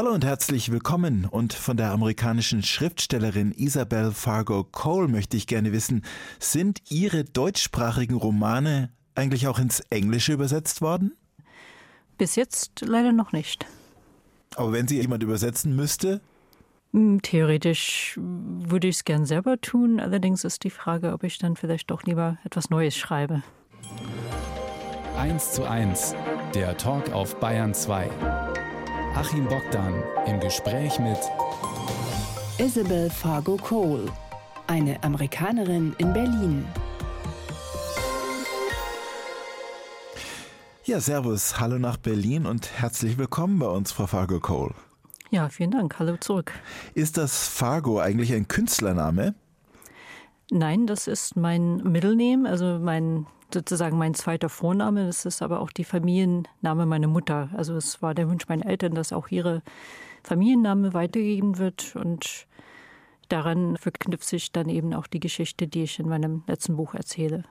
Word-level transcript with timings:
Hallo 0.00 0.12
und 0.12 0.24
herzlich 0.24 0.72
willkommen. 0.72 1.26
Und 1.26 1.52
von 1.52 1.76
der 1.76 1.90
amerikanischen 1.90 2.62
Schriftstellerin 2.62 3.52
Isabel 3.52 4.12
Fargo 4.12 4.64
Cole 4.64 5.08
möchte 5.08 5.36
ich 5.36 5.46
gerne 5.46 5.72
wissen, 5.72 6.06
sind 6.38 6.80
Ihre 6.90 7.24
deutschsprachigen 7.24 8.14
Romane 8.14 8.88
eigentlich 9.14 9.46
auch 9.46 9.58
ins 9.58 9.80
Englische 9.90 10.32
übersetzt 10.32 10.80
worden? 10.80 11.12
Bis 12.16 12.34
jetzt 12.34 12.80
leider 12.80 13.12
noch 13.12 13.32
nicht. 13.32 13.66
Aber 14.56 14.72
wenn 14.72 14.88
sie 14.88 14.98
jemand 14.98 15.22
übersetzen 15.22 15.76
müsste? 15.76 16.22
Hm, 16.94 17.20
theoretisch 17.20 18.18
würde 18.18 18.88
ich 18.88 18.96
es 18.96 19.04
gern 19.04 19.26
selber 19.26 19.60
tun. 19.60 20.00
Allerdings 20.00 20.44
ist 20.44 20.64
die 20.64 20.70
Frage, 20.70 21.12
ob 21.12 21.24
ich 21.24 21.36
dann 21.36 21.56
vielleicht 21.56 21.90
doch 21.90 22.04
lieber 22.04 22.38
etwas 22.42 22.70
Neues 22.70 22.96
schreibe. 22.96 23.42
1 25.18 25.52
zu 25.52 25.68
1, 25.68 26.14
der 26.54 26.78
Talk 26.78 27.12
auf 27.12 27.38
Bayern 27.38 27.74
2. 27.74 28.49
Achim 29.14 29.46
Bogdan 29.46 30.02
im 30.26 30.38
Gespräch 30.40 30.98
mit 31.00 31.18
Isabel 32.58 33.10
Fargo 33.10 33.56
Cole, 33.56 34.06
eine 34.68 35.02
Amerikanerin 35.02 35.94
in 35.98 36.12
Berlin. 36.12 36.64
Ja, 40.84 41.00
Servus, 41.00 41.58
hallo 41.58 41.78
nach 41.78 41.96
Berlin 41.96 42.46
und 42.46 42.70
herzlich 42.80 43.18
willkommen 43.18 43.58
bei 43.58 43.66
uns, 43.66 43.92
Frau 43.92 44.06
Fargo 44.06 44.38
Cole. 44.38 44.74
Ja, 45.30 45.48
vielen 45.48 45.72
Dank. 45.72 45.98
Hallo 45.98 46.16
zurück. 46.16 46.52
Ist 46.94 47.16
das 47.16 47.48
Fargo 47.48 47.98
eigentlich 47.98 48.32
ein 48.32 48.48
Künstlername? 48.48 49.34
Nein, 50.50 50.86
das 50.86 51.08
ist 51.08 51.36
mein 51.36 51.76
Mittelname, 51.78 52.48
also 52.48 52.78
mein 52.78 53.26
sozusagen 53.54 53.98
mein 53.98 54.14
zweiter 54.14 54.48
Vorname. 54.48 55.06
Das 55.06 55.24
ist 55.24 55.42
aber 55.42 55.60
auch 55.60 55.70
die 55.70 55.84
Familienname 55.84 56.86
meiner 56.86 57.08
Mutter. 57.08 57.50
Also 57.56 57.76
es 57.76 58.02
war 58.02 58.14
der 58.14 58.28
Wunsch 58.28 58.48
meiner 58.48 58.66
Eltern, 58.66 58.94
dass 58.94 59.12
auch 59.12 59.28
ihre 59.28 59.62
Familienname 60.22 60.92
weitergegeben 60.94 61.58
wird 61.58 61.96
und 61.96 62.46
daran 63.30 63.76
verknüpft 63.76 64.24
sich 64.24 64.52
dann 64.52 64.68
eben 64.68 64.92
auch 64.92 65.06
die 65.06 65.20
Geschichte, 65.20 65.68
die 65.68 65.84
ich 65.84 65.98
in 65.98 66.08
meinem 66.08 66.42
letzten 66.46 66.76
Buch 66.76 66.94
erzähle. 66.94 67.44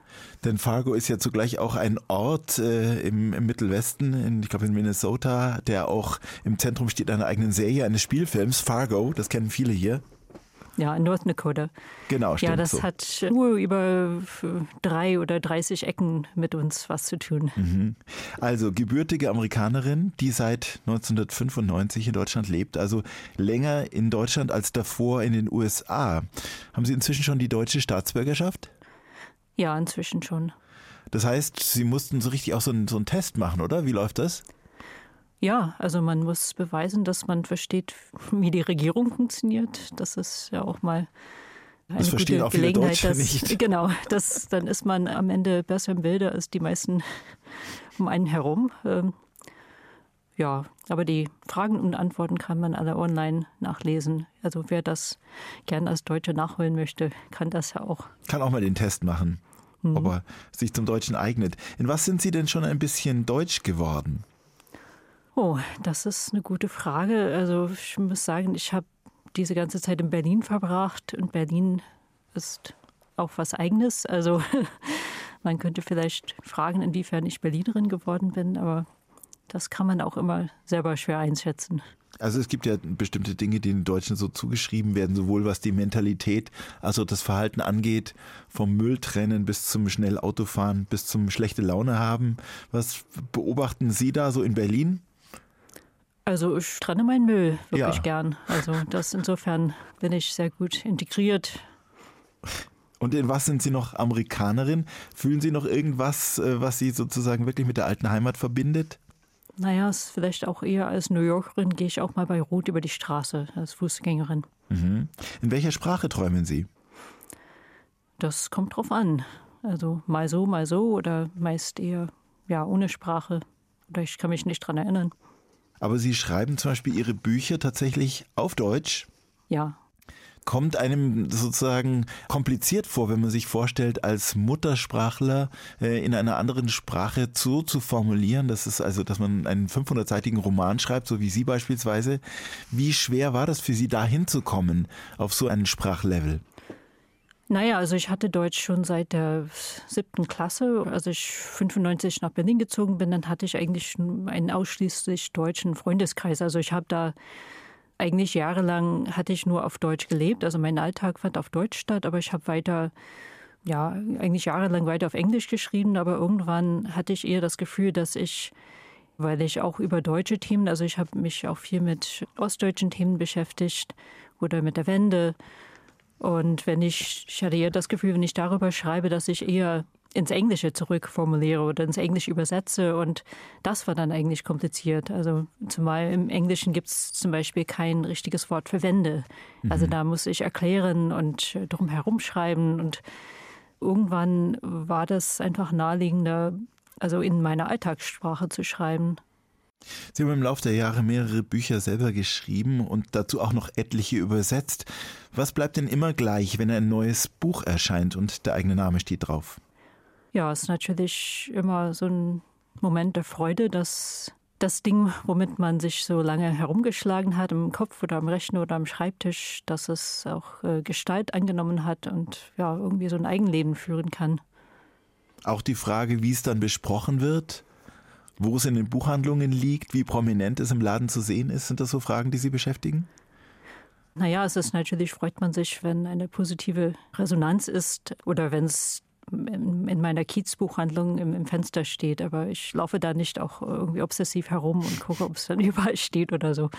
Denn 0.43 0.57
Fargo 0.57 0.93
ist 0.93 1.07
ja 1.07 1.17
zugleich 1.17 1.59
auch 1.59 1.75
ein 1.75 1.99
Ort 2.07 2.59
äh, 2.59 2.99
im, 3.01 3.33
im, 3.33 3.45
Mittelwesten, 3.45 4.13
in, 4.13 4.43
ich 4.43 4.49
glaube 4.49 4.65
in 4.65 4.73
Minnesota, 4.73 5.59
der 5.67 5.87
auch 5.87 6.19
im 6.43 6.59
Zentrum 6.59 6.89
steht 6.89 7.09
einer 7.09 7.25
eigenen 7.25 7.51
Serie, 7.51 7.85
eines 7.85 8.01
Spielfilms, 8.01 8.59
Fargo, 8.59 9.13
das 9.13 9.29
kennen 9.29 9.49
viele 9.49 9.73
hier. 9.73 10.01
Ja, 10.79 10.95
in 10.95 11.03
North 11.03 11.27
Dakota. 11.27 11.69
Genau, 12.07 12.37
stimmt. 12.37 12.51
Ja, 12.51 12.55
das 12.55 12.71
so. 12.71 12.83
hat 12.83 13.25
nur 13.29 13.55
über 13.55 14.21
drei 14.81 15.19
oder 15.19 15.41
30 15.41 15.85
Ecken 15.85 16.25
mit 16.35 16.55
uns 16.55 16.87
was 16.87 17.03
zu 17.03 17.19
tun. 17.19 17.51
Mhm. 17.57 17.95
Also 18.39 18.71
gebürtige 18.71 19.29
Amerikanerin, 19.29 20.13
die 20.21 20.31
seit 20.31 20.79
1995 20.87 22.07
in 22.07 22.13
Deutschland 22.13 22.47
lebt, 22.47 22.77
also 22.77 23.03
länger 23.35 23.91
in 23.91 24.09
Deutschland 24.09 24.53
als 24.53 24.71
davor 24.71 25.21
in 25.21 25.33
den 25.33 25.51
USA. 25.51 26.23
Haben 26.71 26.85
Sie 26.85 26.93
inzwischen 26.93 27.23
schon 27.23 27.39
die 27.39 27.49
deutsche 27.49 27.81
Staatsbürgerschaft? 27.81 28.71
Ja, 29.57 29.77
inzwischen 29.77 30.23
schon. 30.23 30.53
Das 31.11 31.25
heißt, 31.25 31.59
Sie 31.59 31.83
mussten 31.83 32.21
so 32.21 32.29
richtig 32.29 32.53
auch 32.53 32.61
so 32.61 32.71
einen, 32.71 32.87
so 32.87 32.95
einen 32.95 33.05
Test 33.05 33.37
machen, 33.37 33.59
oder? 33.59 33.85
Wie 33.85 33.91
läuft 33.91 34.19
das? 34.19 34.43
Ja, 35.39 35.75
also 35.77 36.01
man 36.01 36.19
muss 36.19 36.53
beweisen, 36.53 37.03
dass 37.03 37.27
man 37.27 37.45
versteht, 37.45 37.95
wie 38.31 38.51
die 38.51 38.61
Regierung 38.61 39.13
funktioniert. 39.13 39.99
Das 39.99 40.17
ist 40.17 40.49
ja 40.51 40.63
auch 40.63 40.81
mal 40.81 41.07
eine 41.87 41.99
das 41.99 42.11
gute 42.11 42.45
auch 42.45 42.51
Gelegenheit. 42.51 43.03
Dass, 43.03 43.17
nicht. 43.17 43.57
Genau, 43.59 43.89
das, 44.09 44.47
dann 44.49 44.67
ist 44.67 44.85
man 44.85 45.07
am 45.07 45.29
Ende 45.29 45.63
besser 45.63 45.93
im 45.93 46.01
Bilde 46.01 46.31
als 46.31 46.49
die 46.49 46.59
meisten 46.59 47.01
um 47.99 48.07
einen 48.07 48.25
herum. 48.25 48.71
Ähm, 48.85 49.13
ja, 50.35 50.65
aber 50.87 51.03
die 51.03 51.27
Fragen 51.47 51.77
und 51.79 51.95
Antworten 51.95 52.37
kann 52.37 52.59
man 52.59 52.73
alle 52.73 52.95
online 52.95 53.45
nachlesen. 53.59 54.25
Also 54.41 54.65
wer 54.69 54.81
das 54.81 55.19
gern 55.65 55.87
als 55.87 56.03
Deutsche 56.05 56.33
nachholen 56.33 56.75
möchte, 56.75 57.09
kann 57.31 57.49
das 57.49 57.73
ja 57.73 57.81
auch. 57.81 58.05
Kann 58.27 58.41
auch 58.41 58.49
mal 58.49 58.61
den 58.61 58.75
Test 58.75 59.03
machen, 59.03 59.39
mhm. 59.81 59.97
ob 59.97 60.05
er 60.05 60.23
sich 60.55 60.73
zum 60.73 60.85
Deutschen 60.85 61.15
eignet. 61.15 61.57
In 61.77 61.89
was 61.89 62.05
sind 62.05 62.21
Sie 62.21 62.31
denn 62.31 62.47
schon 62.47 62.63
ein 62.63 62.79
bisschen 62.79 63.25
deutsch 63.25 63.63
geworden? 63.63 64.23
Oh, 65.41 65.57
das 65.81 66.05
ist 66.05 66.33
eine 66.33 66.41
gute 66.41 66.67
Frage. 66.67 67.33
Also 67.33 67.69
ich 67.71 67.97
muss 67.97 68.25
sagen, 68.25 68.55
ich 68.55 68.73
habe 68.73 68.85
diese 69.37 69.55
ganze 69.55 69.79
Zeit 69.79 70.01
in 70.01 70.09
Berlin 70.09 70.43
verbracht 70.43 71.13
und 71.13 71.31
Berlin 71.31 71.81
ist 72.33 72.75
auch 73.15 73.31
was 73.37 73.53
Eigenes. 73.53 74.05
Also 74.05 74.43
man 75.43 75.57
könnte 75.57 75.81
vielleicht 75.81 76.35
fragen, 76.43 76.81
inwiefern 76.81 77.25
ich 77.25 77.39
Berlinerin 77.39 77.87
geworden 77.87 78.33
bin, 78.33 78.57
aber 78.57 78.85
das 79.47 79.69
kann 79.69 79.87
man 79.87 80.01
auch 80.01 80.17
immer 80.17 80.49
selber 80.65 80.97
schwer 80.97 81.19
einschätzen. 81.19 81.81
Also 82.19 82.37
es 82.41 82.49
gibt 82.49 82.65
ja 82.65 82.75
bestimmte 82.81 83.33
Dinge, 83.33 83.61
die 83.61 83.69
den 83.69 83.85
Deutschen 83.85 84.17
so 84.17 84.27
zugeschrieben 84.27 84.93
werden, 84.93 85.15
sowohl 85.15 85.45
was 85.45 85.61
die 85.61 85.71
Mentalität, 85.71 86.51
also 86.81 87.05
das 87.05 87.21
Verhalten 87.21 87.61
angeht, 87.61 88.13
vom 88.49 88.75
Mülltrennen 88.75 89.45
bis 89.45 89.67
zum 89.67 89.87
schnell 89.87 90.17
Autofahren, 90.17 90.85
bis 90.89 91.05
zum 91.05 91.29
schlechte 91.29 91.61
Laune 91.61 91.97
haben. 91.97 92.35
Was 92.73 93.05
beobachten 93.31 93.89
Sie 93.89 94.11
da 94.11 94.33
so 94.33 94.43
in 94.43 94.53
Berlin? 94.53 94.99
Also 96.29 96.55
ich 96.57 96.79
trenne 96.79 97.03
meinen 97.03 97.25
Müll 97.25 97.57
wirklich 97.71 97.95
Ja. 97.95 98.01
gern. 98.03 98.35
Also 98.47 98.71
das 98.91 99.15
insofern 99.15 99.73
bin 99.99 100.11
ich 100.11 100.31
sehr 100.31 100.51
gut 100.51 100.85
integriert. 100.85 101.59
Und 102.99 103.15
in 103.15 103.27
was 103.27 103.47
sind 103.47 103.63
Sie 103.63 103.71
noch 103.71 103.95
Amerikanerin? 103.95 104.85
Fühlen 105.15 105.41
Sie 105.41 105.49
noch 105.49 105.65
irgendwas, 105.65 106.37
äh, 106.37 106.61
was 106.61 106.77
Sie 106.77 106.91
sozusagen 106.91 107.47
wirklich 107.47 107.65
mit 107.65 107.77
der 107.77 107.87
alten 107.87 108.11
Heimat 108.11 108.37
verbindet? 108.37 108.99
Naja, 109.57 109.89
ist 109.89 110.11
vielleicht 110.11 110.47
auch 110.47 110.61
eher 110.61 110.87
als 110.87 111.09
New 111.09 111.21
Yorkerin 111.21 111.69
gehe 111.71 111.87
ich 111.87 111.99
auch 111.99 112.15
mal 112.15 112.27
bei 112.27 112.39
Rot 112.39 112.67
über 112.67 112.79
die 112.79 112.89
Straße 112.89 113.47
als 113.55 113.73
Fußgängerin. 113.73 114.45
Mhm. 114.69 115.09
In 115.41 115.49
welcher 115.51 115.71
Sprache 115.71 116.09
träumen 116.09 116.45
Sie? 116.45 116.67
Das 118.19 118.51
kommt 118.51 118.75
drauf 118.75 118.91
an. 118.91 119.25
Also 119.63 120.03
mal 120.05 120.29
so, 120.29 120.45
mal 120.45 120.67
so 120.67 120.91
oder 120.91 121.31
meist 121.33 121.79
eher 121.79 122.09
ja 122.47 122.63
ohne 122.65 122.87
Sprache. 122.87 123.39
Oder 123.89 124.03
ich 124.03 124.19
kann 124.19 124.29
mich 124.29 124.45
nicht 124.45 124.59
dran 124.59 124.77
erinnern. 124.77 125.09
Aber 125.79 125.99
Sie 125.99 126.13
schreiben 126.13 126.57
zum 126.57 126.71
Beispiel 126.71 126.95
Ihre 126.95 127.13
Bücher 127.13 127.59
tatsächlich 127.59 128.25
auf 128.35 128.55
Deutsch. 128.55 129.07
Ja, 129.47 129.77
Kommt 130.49 130.77
einem 130.77 131.29
sozusagen 131.29 132.07
kompliziert 132.27 132.87
vor, 132.87 133.07
wenn 133.07 133.19
man 133.19 133.29
sich 133.29 133.45
vorstellt, 133.45 134.03
als 134.03 134.33
Muttersprachler 134.33 135.51
äh, 135.79 136.03
in 136.03 136.15
einer 136.15 136.37
anderen 136.37 136.69
Sprache 136.69 137.29
so 137.35 137.61
zu 137.61 137.79
formulieren, 137.79 138.47
dass 138.47 138.65
es 138.65 138.81
also, 138.81 139.03
dass 139.03 139.19
man 139.19 139.45
einen 139.45 139.67
500-seitigen 139.67 140.39
Roman 140.39 140.79
schreibt, 140.79 141.05
so 141.05 141.19
wie 141.19 141.29
Sie 141.29 141.43
beispielsweise. 141.43 142.19
Wie 142.71 142.93
schwer 142.93 143.33
war 143.33 143.45
das 143.45 143.59
für 143.59 143.73
Sie, 143.73 143.87
da 143.87 144.03
hinzukommen 144.03 144.87
auf 145.19 145.35
so 145.35 145.47
ein 145.47 145.67
Sprachlevel? 145.67 146.39
Naja, 147.51 147.79
also 147.79 147.95
ich 147.95 148.09
hatte 148.09 148.29
Deutsch 148.29 148.61
schon 148.61 148.83
seit 148.83 149.11
der 149.11 149.47
siebten 149.87 150.27
Klasse. 150.27 150.83
Als 150.85 151.07
ich 151.07 151.31
95 151.31 152.21
nach 152.21 152.29
Berlin 152.29 152.59
gezogen 152.59 152.99
bin, 152.99 153.09
dann 153.09 153.27
hatte 153.27 153.43
ich 153.43 153.57
eigentlich 153.57 153.95
einen 153.97 154.51
ausschließlich 154.51 155.31
deutschen 155.31 155.73
Freundeskreis. 155.73 156.43
Also 156.43 156.59
ich 156.59 156.71
habe 156.71 156.85
da 156.87 157.13
eigentlich 157.97 158.35
jahrelang 158.35 159.17
hatte 159.17 159.33
ich 159.33 159.47
nur 159.47 159.65
auf 159.65 159.79
Deutsch 159.79 160.07
gelebt. 160.07 160.43
Also 160.43 160.59
mein 160.59 160.77
Alltag 160.77 161.17
fand 161.19 161.39
auf 161.39 161.49
Deutsch 161.49 161.79
statt, 161.79 162.05
aber 162.05 162.19
ich 162.19 162.33
habe 162.33 162.45
weiter, 162.45 162.91
ja, 163.65 163.89
eigentlich 164.19 164.45
jahrelang 164.45 164.85
weiter 164.85 165.07
auf 165.07 165.15
Englisch 165.15 165.47
geschrieben. 165.47 165.97
Aber 165.97 166.17
irgendwann 166.17 166.95
hatte 166.95 167.13
ich 167.13 167.27
eher 167.27 167.41
das 167.41 167.57
Gefühl, 167.57 167.91
dass 167.91 168.15
ich 168.15 168.51
weil 169.17 169.41
ich 169.41 169.59
auch 169.59 169.81
über 169.81 170.01
deutsche 170.01 170.39
Themen, 170.39 170.69
also 170.69 170.85
ich 170.85 170.97
habe 170.97 171.17
mich 171.19 171.45
auch 171.45 171.57
viel 171.57 171.81
mit 171.81 172.25
ostdeutschen 172.37 172.89
Themen 172.89 173.17
beschäftigt 173.17 173.93
oder 174.39 174.61
mit 174.61 174.77
der 174.77 174.87
Wende. 174.87 175.35
Und 176.19 176.67
wenn 176.67 176.81
ich, 176.81 177.25
ich 177.27 177.43
hatte 177.43 177.55
eher 177.57 177.71
das 177.71 177.89
Gefühl, 177.89 178.13
wenn 178.13 178.23
ich 178.23 178.33
darüber 178.33 178.71
schreibe, 178.71 179.09
dass 179.09 179.27
ich 179.27 179.47
eher 179.47 179.85
ins 180.13 180.31
Englische 180.31 180.73
zurückformuliere 180.73 181.61
oder 181.61 181.83
ins 181.83 181.97
Englische 181.97 182.31
übersetze. 182.31 182.97
Und 182.97 183.23
das 183.63 183.87
war 183.87 183.95
dann 183.95 184.11
eigentlich 184.11 184.43
kompliziert. 184.43 185.11
Also 185.11 185.45
zumal 185.67 186.11
im 186.11 186.29
Englischen 186.29 186.73
gibt 186.73 186.87
es 186.87 187.13
zum 187.13 187.31
Beispiel 187.31 187.63
kein 187.63 188.05
richtiges 188.05 188.49
Wort 188.49 188.69
für 188.69 188.81
Wände. 188.81 189.23
Also 189.69 189.87
da 189.87 190.03
muss 190.03 190.25
ich 190.25 190.41
erklären 190.41 191.11
und 191.11 191.57
drum 191.69 191.89
herum 191.89 192.19
schreiben. 192.19 192.79
Und 192.79 193.01
irgendwann 193.79 194.57
war 194.61 195.05
das 195.05 195.41
einfach 195.41 195.71
naheliegender, 195.71 196.53
also 196.99 197.21
in 197.21 197.41
meiner 197.41 197.69
Alltagssprache 197.69 198.49
zu 198.49 198.63
schreiben. 198.63 199.17
Sie 200.13 200.23
haben 200.23 200.31
im 200.31 200.43
Laufe 200.43 200.61
der 200.61 200.73
Jahre 200.73 201.03
mehrere 201.03 201.43
Bücher 201.43 201.79
selber 201.79 202.11
geschrieben 202.11 202.85
und 202.85 203.07
dazu 203.11 203.41
auch 203.41 203.53
noch 203.53 203.69
etliche 203.75 204.17
übersetzt. 204.17 204.85
Was 205.33 205.51
bleibt 205.51 205.77
denn 205.77 205.87
immer 205.87 206.13
gleich, 206.13 206.59
wenn 206.59 206.69
ein 206.69 206.89
neues 206.89 207.27
Buch 207.27 207.63
erscheint 207.63 208.15
und 208.15 208.45
der 208.45 208.53
eigene 208.53 208.75
Name 208.75 208.99
steht 208.99 209.27
drauf? 209.27 209.59
Ja, 210.33 210.51
es 210.51 210.63
ist 210.63 210.69
natürlich 210.69 211.49
immer 211.53 211.93
so 211.93 212.05
ein 212.05 212.41
Moment 212.81 213.15
der 213.15 213.23
Freude, 213.23 213.69
dass 213.69 214.31
das 214.59 214.83
Ding, 214.83 215.11
womit 215.23 215.57
man 215.57 215.79
sich 215.79 216.03
so 216.03 216.21
lange 216.21 216.51
herumgeschlagen 216.51 217.37
hat, 217.37 217.51
im 217.51 217.71
Kopf 217.71 218.03
oder 218.03 218.17
am 218.17 218.27
Rechner 218.27 218.61
oder 218.61 218.75
am 218.75 218.85
Schreibtisch, 218.85 219.61
dass 219.65 219.87
es 219.89 220.27
auch 220.27 220.63
äh, 220.63 220.81
Gestalt 220.81 221.33
angenommen 221.33 221.85
hat 221.85 222.07
und 222.07 222.51
ja, 222.57 222.75
irgendwie 222.75 223.07
so 223.07 223.15
ein 223.15 223.25
Eigenleben 223.25 223.75
führen 223.75 224.11
kann. 224.11 224.41
Auch 225.45 225.61
die 225.61 225.75
Frage, 225.75 226.21
wie 226.21 226.31
es 226.31 226.43
dann 226.43 226.59
besprochen 226.59 227.21
wird, 227.21 227.63
wo 228.39 228.55
es 228.55 228.65
in 228.65 228.73
den 228.73 228.89
Buchhandlungen 228.89 229.51
liegt, 229.51 229.93
wie 229.93 230.03
prominent 230.03 230.59
es 230.59 230.71
im 230.71 230.81
Laden 230.81 231.09
zu 231.09 231.21
sehen 231.21 231.49
ist? 231.49 231.67
Sind 231.67 231.81
das 231.81 231.91
so 231.91 231.99
Fragen, 231.99 232.31
die 232.31 232.37
Sie 232.37 232.49
beschäftigen? 232.49 233.07
Naja, 234.15 234.43
es 234.45 234.55
ist 234.55 234.73
natürlich, 234.73 235.11
freut 235.11 235.39
man 235.39 235.53
sich, 235.53 235.83
wenn 235.83 236.07
eine 236.07 236.27
positive 236.27 236.93
Resonanz 237.15 237.67
ist 237.67 238.15
oder 238.25 238.51
wenn 238.51 238.65
es 238.65 239.03
in 239.31 240.01
meiner 240.01 240.25
Kiezbuchhandlung 240.25 241.19
im, 241.19 241.33
im, 241.33 241.45
Fenster 241.45 241.85
steht. 241.85 242.21
Aber 242.21 242.47
ich 242.47 242.73
laufe 242.73 242.99
da 242.99 243.13
nicht 243.13 243.39
auch 243.39 243.61
irgendwie 243.61 244.01
obsessiv 244.01 244.49
herum 244.49 244.79
und 244.79 244.99
gucke, 245.01 245.23
ob 245.23 245.35
es 245.35 245.47
dann 245.47 245.59
überall 245.59 245.97
steht 245.97 246.31
oder 246.31 246.55
so. 246.55 246.69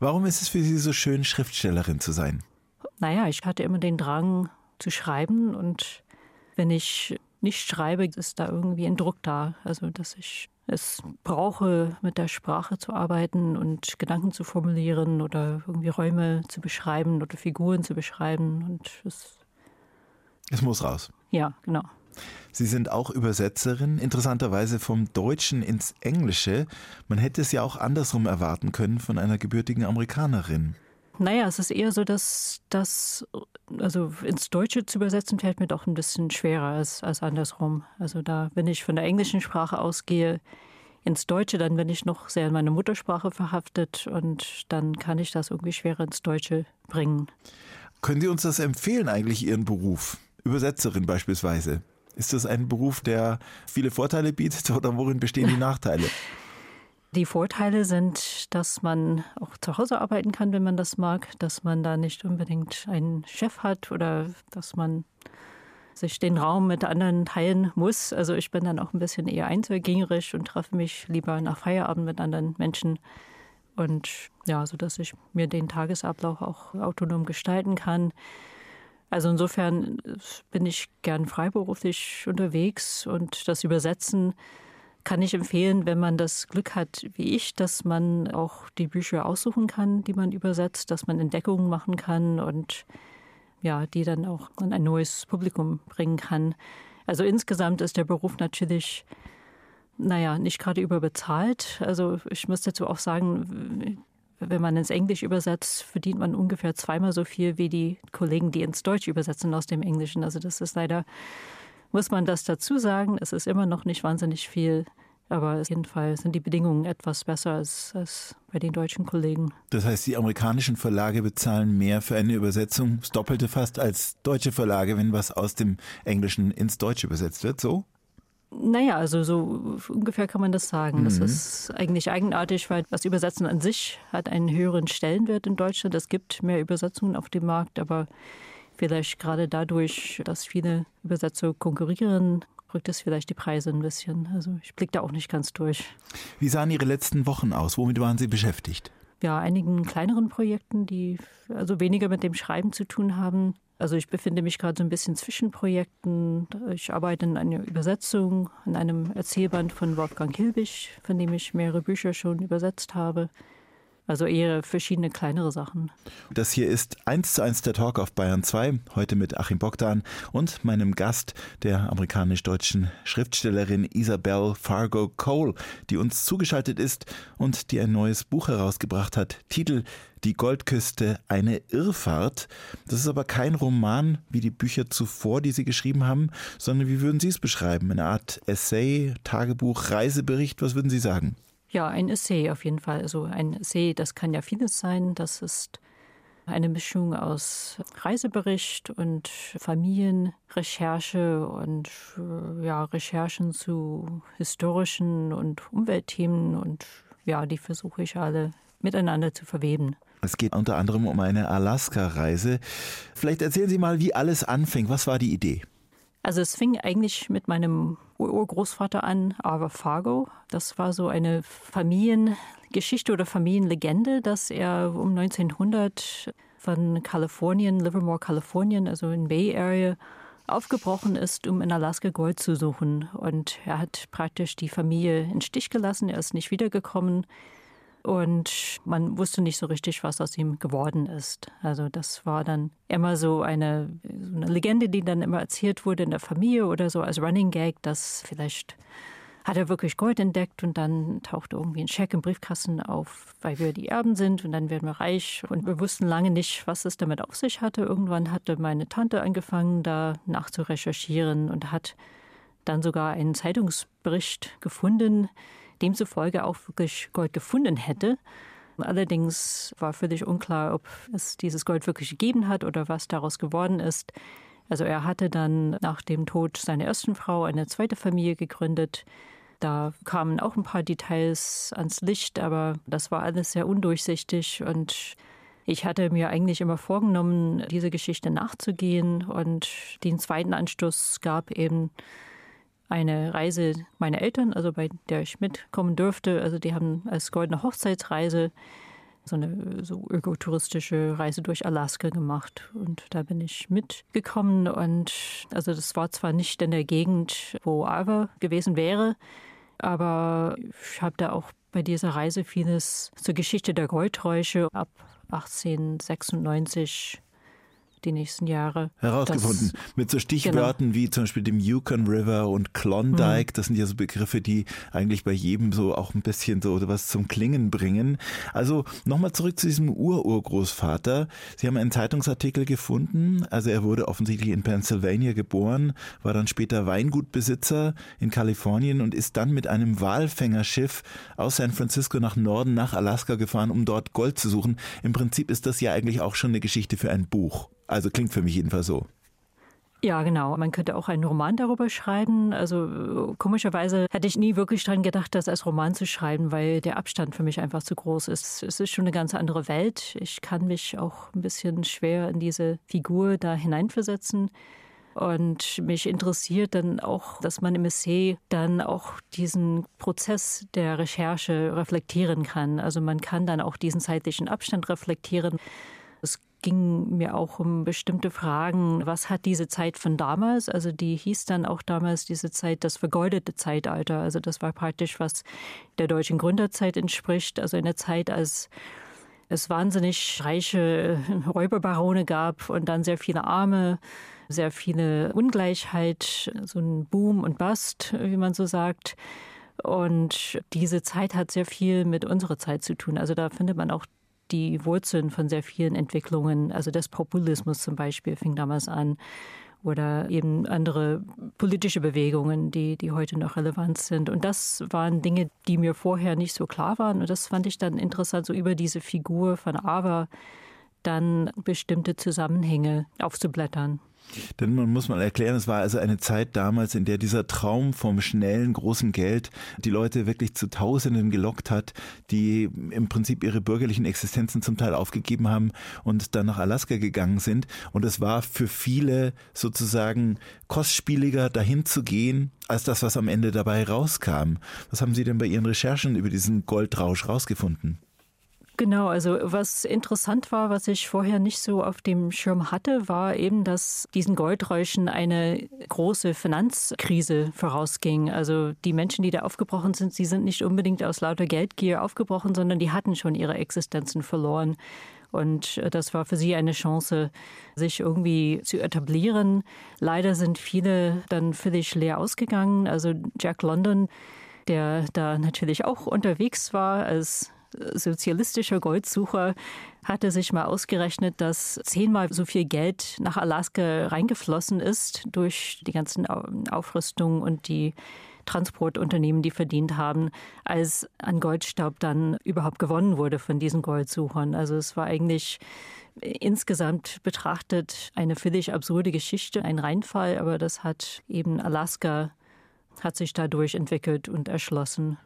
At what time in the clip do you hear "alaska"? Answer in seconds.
231.70-232.10, 301.66-302.08, 342.92-343.34, 436.58-436.96, 483.36-484.06, 501.60-502.30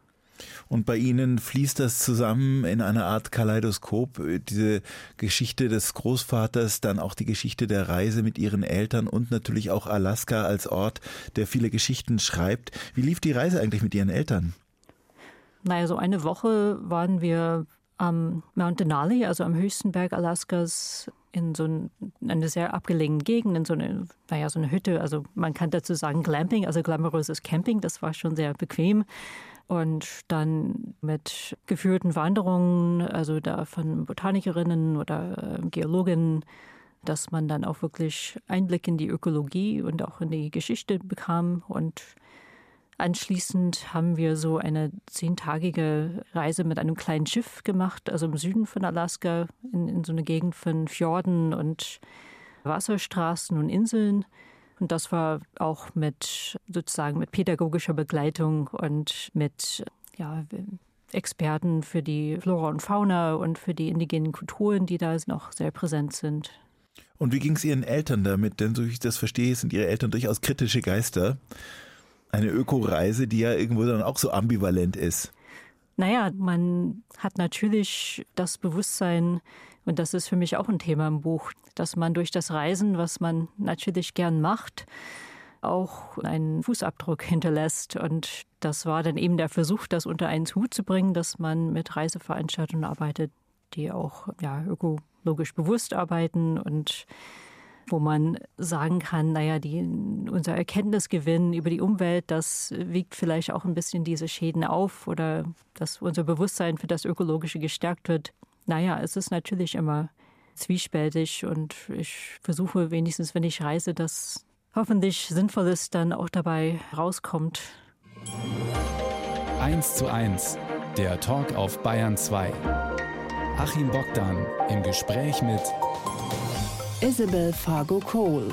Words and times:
Und 0.69 0.87
bei 0.87 0.97
Ihnen 0.97 1.39
fließt 1.39 1.81
das 1.81 1.99
zusammen 1.99 2.65
in 2.65 2.81
einer 2.81 3.05
Art 3.05 3.33
Kaleidoskop, 3.33 4.21
diese 4.49 4.83
Geschichte 5.17 5.69
des 5.69 5.95
Großvaters, 5.95 6.81
dann 6.81 6.99
auch 6.99 7.15
die 7.15 7.25
Geschichte 7.25 7.67
der 7.67 7.89
Reise 7.89 8.23
mit 8.23 8.39
Ihren 8.39 8.63
Eltern 8.63 9.07
und 9.07 9.31
natürlich 9.31 9.71
auch 9.71 9.87
Alaska 9.87 10.43
als 10.43 10.67
Ort, 10.67 11.01
der 11.37 11.47
viele 11.47 11.71
Geschichten 11.71 12.19
schreibt. 12.19 12.71
Wie 12.95 13.03
lief 13.03 13.21
die 13.21 13.33
Reise 13.33 13.61
eigentlich 13.61 13.83
mit 13.83 13.95
Ihren 13.95 14.11
Eltern? 14.11 14.55
Naja, 15.65 15.87
so 15.87 15.97
eine 15.97 16.25
Woche 16.25 16.79
waren 16.83 17.21
wir 17.21 17.67
am 17.99 18.43
Mount 18.55 18.81
Denali, 18.81 19.25
also 19.27 19.45
am 19.45 19.55
höchsten 19.55 19.93
Berg 19.93 20.13
Alaskas, 20.13 21.11
in 21.31 21.55
so 21.55 21.65
ein, 21.65 21.91
eine 22.29 22.49
sehr 22.49 22.75
abgelegene 22.75 23.23
Gegend, 23.23 23.57
in 23.57 23.65
so 23.65 23.73
eine, 23.73 24.07
naja, 24.29 24.51
so 24.51 24.59
eine 24.59 24.71
Hütte. 24.71 25.01
Also 25.01 25.25
man 25.35 25.55
kann 25.55 25.71
dazu 25.71 25.95
sagen 25.95 26.23
Glamping, 26.23 26.67
also 26.67 26.83
glamouröses 26.83 27.43
Camping. 27.43 27.81
Das 27.81 28.03
war 28.03 28.13
schon 28.13 28.37
sehr 28.37 28.53
bequem 28.55 29.05
und 29.67 30.21
dann 30.29 30.95
mit 31.01 31.57
geführten 31.67 32.15
Wanderungen, 32.15 33.03
also 33.03 33.41
da 33.41 33.65
von 33.65 34.07
Botanikerinnen 34.07 34.97
oder 34.97 35.59
äh, 35.61 35.67
Geologinnen, 35.69 36.45
dass 37.05 37.31
man 37.31 37.49
dann 37.49 37.65
auch 37.65 37.83
wirklich 37.83 38.39
Einblick 38.47 38.87
in 38.87 38.97
die 38.97 39.09
Ökologie 39.09 39.83
und 39.83 40.03
auch 40.03 40.21
in 40.21 40.31
die 40.31 40.51
Geschichte 40.51 40.99
bekam. 40.99 41.63
Und 41.69 42.03
anschließend 42.99 43.93
haben 43.93 44.17
wir 44.17 44.37
so 44.37 44.59
eine 44.59 44.93
zehntagige 45.07 46.25
Reise 46.33 46.65
mit 46.65 46.79
einem 46.79 46.95
kleinen 46.95 47.27
Schiff 47.27 47.65
gemacht, 47.65 48.11
also 48.11 48.27
im 48.27 48.37
Süden 48.37 48.67
von 48.67 48.85
Alaska, 48.85 49.47
in, 49.73 49.89
in 49.89 50.05
so 50.05 50.13
eine 50.13 50.23
Gegend 50.23 50.55
von 50.55 50.87
Fjorden 50.87 51.55
und 51.55 52.01
Wasserstraßen 52.63 53.59
und 53.59 53.69
Inseln. 53.69 54.25
Und 54.83 54.91
das 54.91 55.13
war 55.13 55.41
auch 55.61 55.95
mit 55.95 56.59
sozusagen 56.67 57.21
mit 57.21 57.31
pädagogischer 57.31 57.95
Begleitung 57.95 58.67
und 58.67 59.31
mit 59.33 59.85
ja, 60.17 60.45
Experten 61.13 61.85
für 61.85 62.03
die 62.03 62.37
Flora 62.41 62.69
und 62.69 62.83
Fauna 62.83 63.35
und 63.35 63.61
für 63.61 63.75
die 63.75 63.91
indigenen 63.91 64.33
Kulturen, 64.33 64.87
die 64.87 64.99
da 64.99 65.17
noch 65.27 65.53
sehr 65.53 65.71
präsent 65.71 66.15
sind. 66.15 66.51
Und 67.17 67.33
wie 67.33 67.39
ging 67.39 67.55
es 67.55 67.65
Ihren 67.65 67.85
Eltern 67.85 68.25
damit? 68.25 68.59
Denn 68.59 68.75
so 68.75 68.85
wie 68.85 68.91
ich 68.91 68.99
das 68.99 69.19
verstehe, 69.19 69.55
sind 69.55 69.73
Ihre 69.73 69.87
Eltern 69.87 70.11
durchaus 70.11 70.41
kritische 70.41 70.81
Geister. 70.81 71.37
Eine 72.33 72.49
Öko-Reise, 72.49 73.29
die 73.29 73.39
ja 73.39 73.55
irgendwo 73.55 73.85
dann 73.85 74.03
auch 74.03 74.19
so 74.19 74.33
ambivalent 74.33 74.97
ist. 74.97 75.33
Naja, 75.97 76.33
man 76.37 77.05
hat 77.19 77.39
natürlich 77.39 78.27
das 78.35 78.59
Bewusstsein, 78.59 79.43
und 79.85 79.99
das 79.99 80.15
ist 80.15 80.29
für 80.29 80.37
mich 80.37 80.57
auch 80.57 80.69
ein 80.69 80.79
Thema 80.79 81.09
im 81.09 81.21
Buch, 81.21 81.53
dass 81.75 81.97
man 81.97 82.15
durch 82.15 82.31
das 82.31 82.51
Reisen, 82.51 82.99
was 82.99 83.21
man 83.21 83.49
natürlich 83.57 84.15
gern 84.15 84.41
macht, 84.41 84.87
auch 85.61 86.19
einen 86.19 86.63
Fußabdruck 86.63 87.23
hinterlässt. 87.23 87.97
Und 87.97 88.43
das 88.61 88.87
war 88.87 89.03
dann 89.03 89.17
eben 89.17 89.37
der 89.37 89.49
Versuch, 89.49 89.87
das 89.87 90.07
unter 90.07 90.29
einen 90.29 90.47
Hut 90.47 90.75
zu 90.75 90.85
bringen, 90.85 91.15
dass 91.15 91.39
man 91.39 91.73
mit 91.73 91.97
Reiseveranstaltungen 91.97 92.85
arbeitet, 92.85 93.33
die 93.75 93.91
auch 93.91 94.29
ja, 94.41 94.65
ökologisch 94.65 95.55
bewusst 95.55 95.95
arbeiten 95.95 96.59
und 96.59 97.07
wo 97.89 97.99
man 97.99 98.39
sagen 98.59 99.01
kann, 99.01 99.33
naja, 99.33 99.59
die, 99.59 99.81
unser 100.31 100.57
Erkenntnisgewinn 100.57 101.53
über 101.53 101.69
die 101.69 101.81
Umwelt, 101.81 102.25
das 102.29 102.73
wiegt 102.77 103.15
vielleicht 103.15 103.51
auch 103.53 103.65
ein 103.65 103.75
bisschen 103.75 104.05
diese 104.05 104.29
Schäden 104.29 104.63
auf 104.63 105.09
oder 105.09 105.45
dass 105.75 106.01
unser 106.01 106.23
Bewusstsein 106.23 106.79
für 106.79 106.87
das 106.87 107.05
Ökologische 107.05 107.59
gestärkt 107.59 108.09
wird. 108.09 108.33
Naja, 108.67 109.01
es 109.01 109.17
ist 109.17 109.31
natürlich 109.31 109.75
immer 109.75 110.11
zwiespältig 110.55 111.45
und 111.45 111.75
ich 111.91 112.39
versuche 112.41 112.91
wenigstens, 112.91 113.35
wenn 113.35 113.43
ich 113.43 113.63
reise, 113.63 113.95
dass 113.95 114.47
hoffentlich 114.75 115.27
Sinnvolles 115.29 115.91
dann 115.91 116.13
auch 116.13 116.29
dabei 116.29 116.81
rauskommt. 116.97 117.61
1 119.61 119.95
zu 119.97 120.07
1, 120.07 120.59
der 120.97 121.19
Talk 121.21 121.55
auf 121.55 121.79
Bayern 121.83 122.17
2. 122.17 122.53
Achim 123.59 123.91
Bogdan 123.91 124.47
im 124.71 124.83
Gespräch 124.83 125.43
mit 125.43 125.61
Isabel 127.01 127.53
Fargo 127.53 128.01
Cole, 128.01 128.49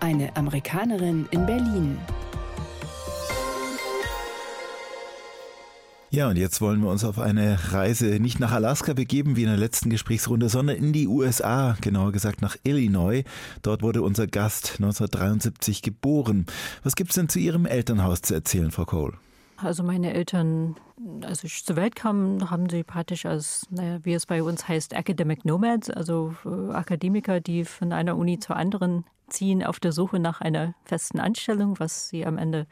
eine 0.00 0.34
Amerikanerin 0.36 1.28
in 1.30 1.46
Berlin. 1.46 1.98
Ja, 6.14 6.28
und 6.28 6.36
jetzt 6.36 6.60
wollen 6.60 6.82
wir 6.82 6.90
uns 6.90 7.04
auf 7.04 7.18
eine 7.18 7.72
Reise 7.72 8.20
nicht 8.20 8.38
nach 8.38 8.52
Alaska 8.52 8.92
begeben 8.92 9.34
wie 9.34 9.44
in 9.44 9.48
der 9.48 9.56
letzten 9.56 9.88
Gesprächsrunde, 9.88 10.50
sondern 10.50 10.76
in 10.76 10.92
die 10.92 11.08
USA, 11.08 11.74
genauer 11.80 12.12
gesagt 12.12 12.42
nach 12.42 12.54
Illinois. 12.64 13.24
Dort 13.62 13.80
wurde 13.80 14.02
unser 14.02 14.26
Gast 14.26 14.72
1973 14.72 15.80
geboren. 15.80 16.44
Was 16.82 16.96
gibt's 16.96 17.14
denn 17.14 17.30
zu 17.30 17.38
Ihrem 17.38 17.64
Elternhaus 17.64 18.20
zu 18.20 18.34
erzählen, 18.34 18.70
Frau 18.70 18.84
Cole? 18.84 19.14
Also 19.56 19.82
meine 19.82 20.12
Eltern, 20.12 20.76
als 21.22 21.44
ich 21.44 21.64
zur 21.64 21.76
Welt 21.76 21.96
kam, 21.96 22.50
haben 22.50 22.68
sie 22.68 22.84
praktisch 22.84 23.24
als, 23.24 23.66
naja, 23.70 23.98
wie 24.02 24.12
es 24.12 24.26
bei 24.26 24.42
uns 24.42 24.68
heißt, 24.68 24.92
Academic 24.92 25.46
Nomads, 25.46 25.88
also 25.88 26.34
äh, 26.44 26.74
Akademiker, 26.74 27.40
die 27.40 27.64
von 27.64 27.90
einer 27.90 28.18
Uni 28.18 28.38
zur 28.38 28.56
anderen 28.56 29.06
ziehen, 29.30 29.64
auf 29.64 29.80
der 29.80 29.92
Suche 29.92 30.18
nach 30.18 30.42
einer 30.42 30.74
festen 30.84 31.20
Anstellung, 31.20 31.80
was 31.80 32.10
sie 32.10 32.26
am 32.26 32.36
Ende 32.36 32.66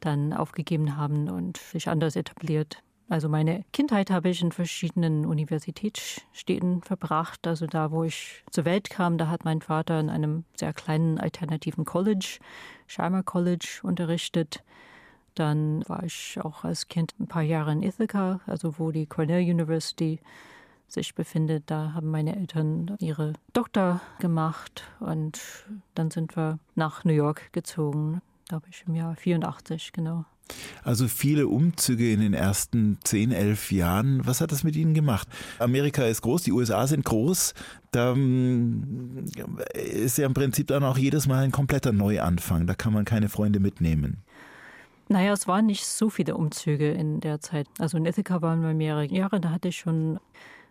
dann 0.00 0.32
aufgegeben 0.32 0.96
haben 0.96 1.28
und 1.28 1.56
sich 1.56 1.88
anders 1.88 2.16
etabliert. 2.16 2.82
Also 3.10 3.30
meine 3.30 3.64
Kindheit 3.72 4.10
habe 4.10 4.28
ich 4.28 4.42
in 4.42 4.52
verschiedenen 4.52 5.24
Universitätsstädten 5.24 6.82
verbracht. 6.82 7.46
Also 7.46 7.66
da, 7.66 7.90
wo 7.90 8.04
ich 8.04 8.44
zur 8.50 8.66
Welt 8.66 8.90
kam, 8.90 9.16
da 9.16 9.28
hat 9.28 9.44
mein 9.44 9.62
Vater 9.62 9.98
in 9.98 10.10
einem 10.10 10.44
sehr 10.54 10.74
kleinen 10.74 11.18
alternativen 11.18 11.86
College, 11.86 12.38
Shimer 12.86 13.22
College, 13.22 13.80
unterrichtet. 13.82 14.62
Dann 15.34 15.88
war 15.88 16.02
ich 16.02 16.38
auch 16.42 16.64
als 16.64 16.88
Kind 16.88 17.14
ein 17.18 17.28
paar 17.28 17.42
Jahre 17.42 17.72
in 17.72 17.82
Ithaca, 17.82 18.40
also 18.46 18.78
wo 18.78 18.90
die 18.90 19.06
Cornell 19.06 19.42
University 19.42 20.20
sich 20.86 21.14
befindet. 21.14 21.64
Da 21.66 21.94
haben 21.94 22.10
meine 22.10 22.36
Eltern 22.36 22.96
ihre 22.98 23.34
Doktor 23.54 24.02
gemacht 24.18 24.84
und 25.00 25.40
dann 25.94 26.10
sind 26.10 26.36
wir 26.36 26.58
nach 26.74 27.04
New 27.04 27.12
York 27.12 27.52
gezogen, 27.52 28.20
glaube 28.48 28.66
ich, 28.70 28.84
im 28.86 28.94
Jahr 28.94 29.14
84, 29.14 29.92
genau. 29.92 30.24
Also 30.82 31.08
viele 31.08 31.46
Umzüge 31.46 32.10
in 32.10 32.20
den 32.20 32.32
ersten 32.32 32.98
10, 33.04 33.32
11 33.32 33.72
Jahren. 33.72 34.26
Was 34.26 34.40
hat 34.40 34.50
das 34.50 34.64
mit 34.64 34.76
Ihnen 34.76 34.94
gemacht? 34.94 35.28
Amerika 35.58 36.04
ist 36.04 36.22
groß, 36.22 36.42
die 36.42 36.52
USA 36.52 36.86
sind 36.86 37.04
groß. 37.04 37.54
Da 37.90 38.14
mm, 38.14 39.26
ist 39.74 40.18
ja 40.18 40.26
im 40.26 40.34
Prinzip 40.34 40.68
dann 40.68 40.84
auch 40.84 40.96
jedes 40.96 41.26
Mal 41.26 41.44
ein 41.44 41.52
kompletter 41.52 41.92
Neuanfang. 41.92 42.66
Da 42.66 42.74
kann 42.74 42.92
man 42.92 43.04
keine 43.04 43.28
Freunde 43.28 43.60
mitnehmen. 43.60 44.22
Naja, 45.08 45.32
es 45.32 45.46
waren 45.48 45.66
nicht 45.66 45.86
so 45.86 46.10
viele 46.10 46.36
Umzüge 46.36 46.90
in 46.90 47.20
der 47.20 47.40
Zeit. 47.40 47.66
Also 47.78 47.96
in 47.96 48.04
Ithaca 48.04 48.42
waren 48.42 48.62
wir 48.62 48.74
mehrere 48.74 49.06
Jahre, 49.06 49.40
da 49.40 49.50
hatte 49.50 49.68
ich 49.68 49.78
schon 49.78 50.20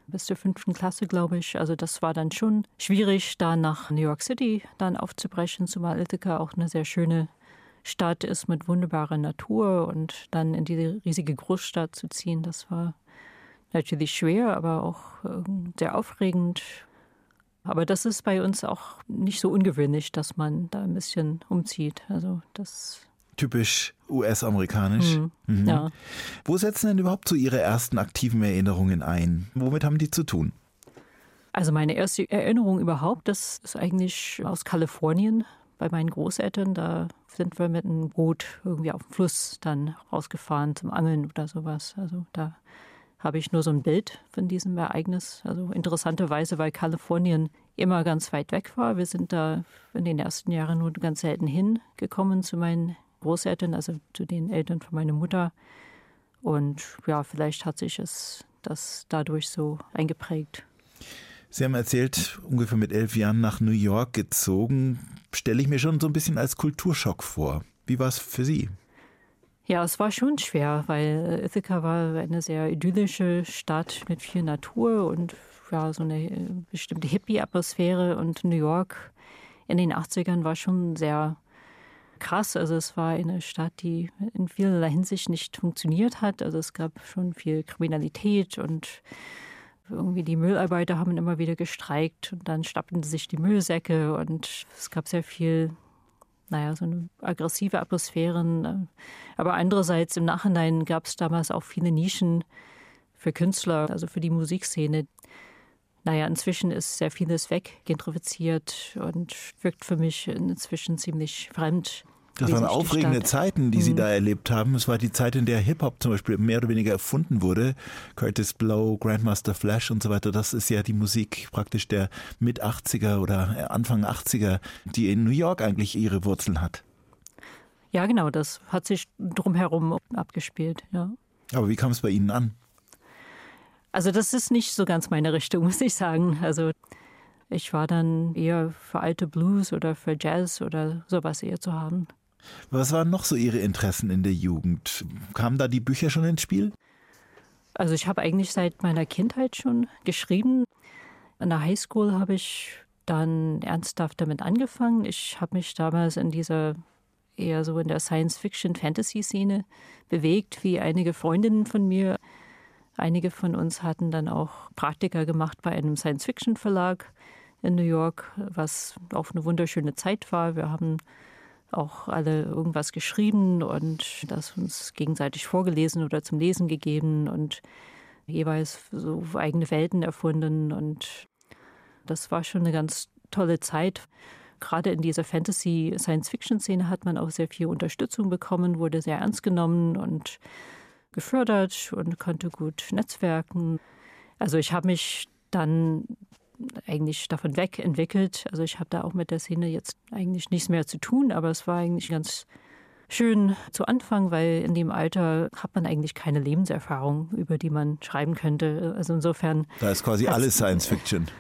bis 0.06 0.26
zur 0.26 0.36
fünften 0.36 0.74
Klasse, 0.74 1.08
glaube 1.08 1.38
ich. 1.38 1.60
Also 1.60 1.76
das 1.76 2.02
war 2.02 2.14
dann 2.14 2.32
schon 2.32 2.66
schwierig, 2.78 3.38
da 3.38 3.56
nach 3.56 3.90
New 3.90 4.02
York 4.02 4.22
City 4.22 4.62
dann 4.78 4.96
aufzubrechen, 4.96 5.68
zumal 5.68 6.00
Ithaca 6.00 6.38
auch 6.38 6.54
eine 6.54 6.70
sehr 6.70 6.86
schöne 6.86 7.28
Stadt 7.88 8.24
ist 8.24 8.48
mit 8.48 8.68
wunderbarer 8.68 9.18
Natur 9.18 9.88
und 9.88 10.28
dann 10.32 10.54
in 10.54 10.66
diese 10.66 11.02
riesige 11.06 11.34
Großstadt 11.34 11.96
zu 11.96 12.08
ziehen, 12.10 12.44
das 12.44 12.70
war 12.70 12.94
natürlich 13.74 14.12
schwer, 14.12 14.56
aber 14.56 14.84
auch 14.84 15.24
ähm, 15.26 15.74
sehr 15.80 15.98
aufregend. 15.98 16.62
Aber 17.64 17.86
das 17.86 18.06
ist 18.06 18.24
bei 18.24 18.42
uns 18.42 18.64
auch 18.64 19.04
nicht 19.08 19.40
so 19.40 19.50
ungewöhnlich, 19.50 20.12
dass 20.12 20.38
man 20.38 20.70
da 20.70 20.84
ein 20.84 20.94
bisschen 20.94 21.42
umzieht. 21.50 22.02
Also 22.10 22.42
das 22.54 23.02
typisch 23.36 23.94
US-amerikanisch. 24.10 25.18
Mhm. 25.18 25.32
Mhm. 25.48 25.68
Ja. 25.68 25.90
Wo 26.46 26.58
setzen 26.58 26.88
denn 26.88 26.98
überhaupt 26.98 27.30
so 27.30 27.36
Ihre 27.36 27.60
ersten 27.60 27.98
aktiven 27.98 28.42
Erinnerungen 28.44 29.02
ein? 29.02 29.50
Womit 29.54 29.84
haben 29.84 29.98
die 29.98 30.12
zu 30.12 30.24
tun? 30.24 30.54
Also 31.54 31.72
meine 31.72 31.94
erste 31.94 32.30
Erinnerung 32.30 32.80
überhaupt, 32.80 33.28
das 33.28 33.60
ist 33.64 33.76
eigentlich 33.76 34.42
aus 34.44 34.66
Kalifornien 34.66 35.46
bei 35.78 35.90
meinen 35.90 36.10
Großeltern. 36.10 36.74
Da 36.74 37.08
sind 37.28 37.60
wir 37.60 37.70
mit 37.70 37.86
einem 37.86 38.10
Boot 38.10 38.46
irgendwie 38.64 38.92
auf 38.92 39.04
dem 39.04 39.12
Fluss 39.12 39.58
dann 39.62 39.96
rausgefahren 40.12 40.76
zum 40.76 40.92
Angeln 40.92 41.26
oder 41.26 41.48
sowas. 41.48 41.96
Also 41.98 42.26
da 42.34 42.56
habe 43.20 43.38
ich 43.38 43.52
nur 43.52 43.64
so 43.64 43.72
ein 43.72 43.82
Bild 43.82 44.20
von 44.30 44.48
diesem 44.48 44.78
Ereignis. 44.78 45.42
Also 45.44 45.72
interessanterweise, 45.72 46.58
weil 46.58 46.72
Kalifornien 46.72 47.50
immer 47.76 48.04
ganz 48.04 48.32
weit 48.34 48.52
weg 48.52 48.78
war. 48.78 48.98
Wir 48.98 49.06
sind 49.06 49.34
da 49.34 49.64
in 49.94 50.06
den 50.06 50.20
ersten 50.20 50.52
Jahren 50.52 50.80
nur 50.80 50.92
ganz 50.94 51.22
selten 51.22 51.48
hingekommen 51.48 52.44
zu 52.44 52.58
meinen 52.58 52.96
Großeltern, 53.22 53.74
also 53.74 53.94
zu 54.14 54.26
den 54.26 54.50
Eltern 54.52 54.82
von 54.82 54.96
meiner 54.96 55.14
Mutter. 55.14 55.52
Und 56.42 56.84
ja, 57.08 57.24
vielleicht 57.24 57.66
hat 57.66 57.78
sich 57.80 58.00
es 58.00 58.46
das 58.62 59.06
dadurch 59.10 59.50
so 59.50 59.80
eingeprägt. 59.94 60.64
Sie 61.50 61.64
haben 61.64 61.76
erzählt, 61.76 62.40
ungefähr 62.44 62.78
mit 62.78 62.92
elf 62.92 63.16
Jahren 63.16 63.42
nach 63.42 63.62
New 63.62 63.72
York 63.72 64.14
gezogen. 64.14 65.00
Stelle 65.34 65.62
ich 65.62 65.68
mir 65.68 65.80
schon 65.80 66.00
so 66.00 66.08
ein 66.08 66.14
bisschen 66.14 66.38
als 66.38 66.56
Kulturschock 66.56 67.24
vor. 67.24 67.64
Wie 67.86 68.00
war 68.00 68.08
es 68.08 68.20
für 68.20 68.46
Sie? 68.46 68.70
Ja, 69.66 69.84
es 69.84 70.00
war 70.00 70.12
schon 70.12 70.38
schwer, 70.38 70.84
weil 70.88 71.42
Ithaca 71.44 71.84
war 71.84 72.16
eine 72.16 72.42
sehr 72.42 72.70
idyllische 72.72 73.44
Stadt 73.44 74.04
mit 74.08 74.22
viel 74.22 74.44
Natur 74.44 75.08
und 75.08 75.36
ja, 75.72 75.92
so 75.92 76.04
eine 76.04 76.64
bestimmte 76.72 77.08
Hippie-Atmosphäre. 77.08 78.18
Und 78.18 78.44
New 78.44 78.56
York 78.56 79.12
in 79.68 79.78
den 79.78 79.94
80ern 79.94 80.44
war 80.44 80.56
schon 80.56 80.96
sehr 80.96 81.38
krass. 82.20 82.56
Also 82.56 82.76
es 82.76 82.96
war 82.96 83.10
eine 83.12 83.42
Stadt, 83.42 83.74
die 83.80 84.10
in 84.34 84.48
vielerlei 84.48 84.90
Hinsicht 84.90 85.30
nicht 85.30 85.58
funktioniert 85.58 86.22
hat. 86.22 86.42
Also 86.42 86.58
es 86.58 86.74
gab 86.74 87.04
schon 87.06 87.34
viel 87.34 87.64
Kriminalität 87.64 88.58
und 88.58 89.02
irgendwie 89.90 90.24
die 90.24 90.36
Müllarbeiter 90.36 90.98
haben 91.00 91.18
immer 91.18 91.38
wieder 91.38 91.56
gestreikt 91.56 92.34
und 92.34 92.48
dann 92.48 92.64
stapelten 92.64 93.04
sich 93.04 93.28
die 93.28 93.38
Müllsäcke 93.38 94.16
und 94.16 94.66
es 94.78 94.90
gab 94.90 95.08
sehr 95.08 95.24
viel, 95.24 95.72
naja, 96.50 96.76
so 96.76 96.86
eine 96.86 97.10
aggressive 97.22 97.80
Atmosphäre. 97.80 98.88
Aber 99.38 99.54
andererseits 99.54 100.18
im 100.18 100.26
Nachhinein 100.26 100.86
gab 100.86 101.06
es 101.06 101.16
damals 101.16 101.52
auch 101.52 101.64
viele 101.64 101.92
Nischen 101.92 102.44
für 103.16 103.34
Künstler, 103.34 103.90
also 103.90 104.08
für 104.08 104.20
die 104.20 104.30
Musikszene. 104.30 105.08
Naja, 106.04 106.28
inzwischen 106.28 106.72
ist 106.72 106.98
sehr 106.98 107.12
vieles 107.12 107.50
weggentrifiziert 107.50 108.98
und 109.02 109.36
wirkt 109.62 109.84
für 109.84 109.98
mich 109.98 110.28
inzwischen 110.28 110.98
ziemlich 110.98 111.50
fremd. 111.54 112.06
Das 112.38 112.52
waren 112.52 112.66
aufregende 112.66 113.24
Zeiten, 113.24 113.72
die 113.72 113.80
mhm. 113.80 113.84
Sie 113.84 113.96
da 113.96 114.10
erlebt 114.10 114.52
haben. 114.52 114.76
Es 114.76 114.88
war 114.88 114.98
die 114.98 115.12
Zeit, 115.12 115.36
in 115.36 115.46
der 115.46 115.60
Hip-Hop 115.60 115.96
zum 116.00 116.12
Beispiel 116.12 116.38
mehr 116.38 116.60
oder 116.60 116.70
weniger 116.70 116.92
erfunden 116.92 117.42
wurde. 117.42 117.74
Curtis 118.16 118.54
Blow, 118.54 118.98
Grandmaster 118.98 119.56
Flash 119.56 119.90
und 119.90 120.04
so 120.04 120.10
weiter. 120.10 120.32
Das 120.32 120.54
ist 120.54 120.70
ja 120.70 120.84
die 120.84 120.94
Musik 120.94 121.48
praktisch 121.52 121.88
der 121.88 122.10
Mit-80er 122.40 123.18
oder 123.18 123.72
Anfang 123.72 124.06
80er, 124.06 124.60
die 124.86 125.12
in 125.12 125.24
New 125.24 125.32
York 125.32 125.62
eigentlich 125.62 125.96
ihre 125.96 126.26
Wurzeln 126.26 126.62
hat. 126.62 126.84
Ja, 127.92 128.06
genau. 128.06 128.30
Das 128.30 128.62
hat 128.68 128.86
sich 128.86 129.06
drumherum 129.18 129.98
abgespielt, 130.14 130.84
ja. 130.92 131.10
Aber 131.54 131.70
wie 131.70 131.76
kam 131.76 131.92
es 131.92 132.02
bei 132.02 132.10
Ihnen 132.10 132.30
an? 132.30 132.54
Also 133.92 134.12
das 134.12 134.34
ist 134.34 134.52
nicht 134.52 134.74
so 134.74 134.86
ganz 134.86 135.10
meine 135.10 135.34
Richtung, 135.34 135.64
muss 135.66 135.82
ich 135.82 135.96
sagen. 135.96 136.38
Also 136.44 136.72
ich 137.50 137.74
war 137.74 137.88
dann 137.88 138.36
eher 138.36 138.72
für 138.72 139.00
alte 139.00 139.26
Blues 139.26 139.74
oder 139.74 139.96
für 139.96 140.16
Jazz 140.20 140.62
oder 140.62 141.04
sowas 141.08 141.42
eher 141.42 141.60
zu 141.60 141.74
haben. 141.74 142.08
Was 142.70 142.92
waren 142.92 143.10
noch 143.10 143.24
so 143.24 143.36
Ihre 143.36 143.60
Interessen 143.60 144.10
in 144.10 144.24
der 144.24 144.34
Jugend? 144.34 145.06
Kamen 145.34 145.58
da 145.58 145.68
die 145.68 145.80
Bücher 145.80 146.10
schon 146.10 146.26
ins 146.26 146.42
Spiel? 146.42 146.72
Also 147.74 147.94
ich 147.94 148.08
habe 148.08 148.22
eigentlich 148.22 148.52
seit 148.52 148.82
meiner 148.84 149.06
Kindheit 149.06 149.56
schon 149.56 149.88
geschrieben. 150.04 150.64
An 151.40 151.50
der 151.50 151.62
Highschool 151.62 152.14
habe 152.14 152.34
ich 152.34 152.72
dann 153.06 153.62
ernsthaft 153.62 154.20
damit 154.20 154.42
angefangen. 154.42 155.06
Ich 155.06 155.40
habe 155.40 155.56
mich 155.56 155.74
damals 155.76 156.18
in 156.18 156.32
dieser 156.32 156.76
eher 157.38 157.64
so 157.64 157.78
in 157.80 157.88
der 157.88 158.00
Science-Fiction-Fantasy-Szene 158.00 159.64
bewegt, 160.10 160.64
wie 160.64 160.80
einige 160.80 161.14
Freundinnen 161.14 161.66
von 161.66 161.88
mir. 161.88 162.18
Einige 162.98 163.30
von 163.30 163.56
uns 163.56 163.84
hatten 163.84 164.10
dann 164.10 164.28
auch 164.28 164.72
Praktika 164.76 165.24
gemacht 165.24 165.62
bei 165.62 165.72
einem 165.72 165.96
Science-Fiction-Verlag 165.96 167.14
in 167.62 167.76
New 167.76 167.84
York, 167.84 168.32
was 168.38 168.96
auch 169.14 169.32
eine 169.32 169.46
wunderschöne 169.46 169.94
Zeit 169.94 170.32
war. 170.32 170.56
Wir 170.56 170.72
haben 170.72 170.98
auch 171.72 172.08
alle 172.08 172.44
irgendwas 172.44 172.92
geschrieben 172.92 173.62
und 173.62 174.24
das 174.28 174.58
uns 174.58 174.94
gegenseitig 174.94 175.48
vorgelesen 175.48 176.04
oder 176.04 176.24
zum 176.24 176.40
Lesen 176.40 176.68
gegeben 176.68 177.28
und 177.28 177.62
jeweils 178.26 178.86
so 178.92 179.24
eigene 179.34 179.70
Welten 179.70 180.04
erfunden. 180.04 180.72
Und 180.72 181.28
das 182.06 182.32
war 182.32 182.44
schon 182.44 182.62
eine 182.62 182.72
ganz 182.72 183.10
tolle 183.32 183.60
Zeit. 183.60 184.08
Gerade 184.60 184.92
in 184.92 185.02
dieser 185.02 185.24
Fantasy-Science-Fiction-Szene 185.24 186.90
hat 186.90 187.06
man 187.06 187.18
auch 187.18 187.30
sehr 187.30 187.48
viel 187.48 187.68
Unterstützung 187.68 188.30
bekommen, 188.30 188.80
wurde 188.80 189.02
sehr 189.02 189.20
ernst 189.20 189.44
genommen 189.44 189.98
und 189.98 190.40
gefördert 191.12 191.94
und 191.94 192.18
konnte 192.18 192.50
gut 192.50 192.86
netzwerken. 192.92 193.80
Also 194.40 194.58
ich 194.58 194.74
habe 194.74 194.88
mich 194.88 195.28
dann 195.52 196.06
eigentlich 196.86 197.28
davon 197.28 197.58
weg 197.58 197.80
entwickelt. 197.80 198.46
Also 198.52 198.64
ich 198.64 198.80
habe 198.80 198.90
da 198.90 199.02
auch 199.02 199.14
mit 199.14 199.32
der 199.32 199.40
Szene 199.40 199.68
jetzt 199.68 199.98
eigentlich 200.12 200.50
nichts 200.50 200.70
mehr 200.70 200.86
zu 200.86 200.98
tun, 200.98 201.32
aber 201.32 201.50
es 201.50 201.68
war 201.68 201.78
eigentlich 201.78 202.10
ganz 202.10 202.46
schön 203.10 203.56
zu 203.72 203.86
Anfang, 203.86 204.32
weil 204.32 204.62
in 204.64 204.74
dem 204.74 204.92
Alter 204.92 205.50
hat 205.56 205.76
man 205.76 205.86
eigentlich 205.86 206.14
keine 206.14 206.40
Lebenserfahrung, 206.40 207.30
über 207.32 207.58
die 207.58 207.70
man 207.70 207.98
schreiben 208.02 208.36
könnte. 208.36 208.94
Also 208.98 209.14
insofern. 209.14 209.68
Da 209.80 209.92
ist 209.92 210.04
quasi 210.04 210.28
alles 210.28 210.56
Science 210.56 210.88
Fiction. 210.88 211.28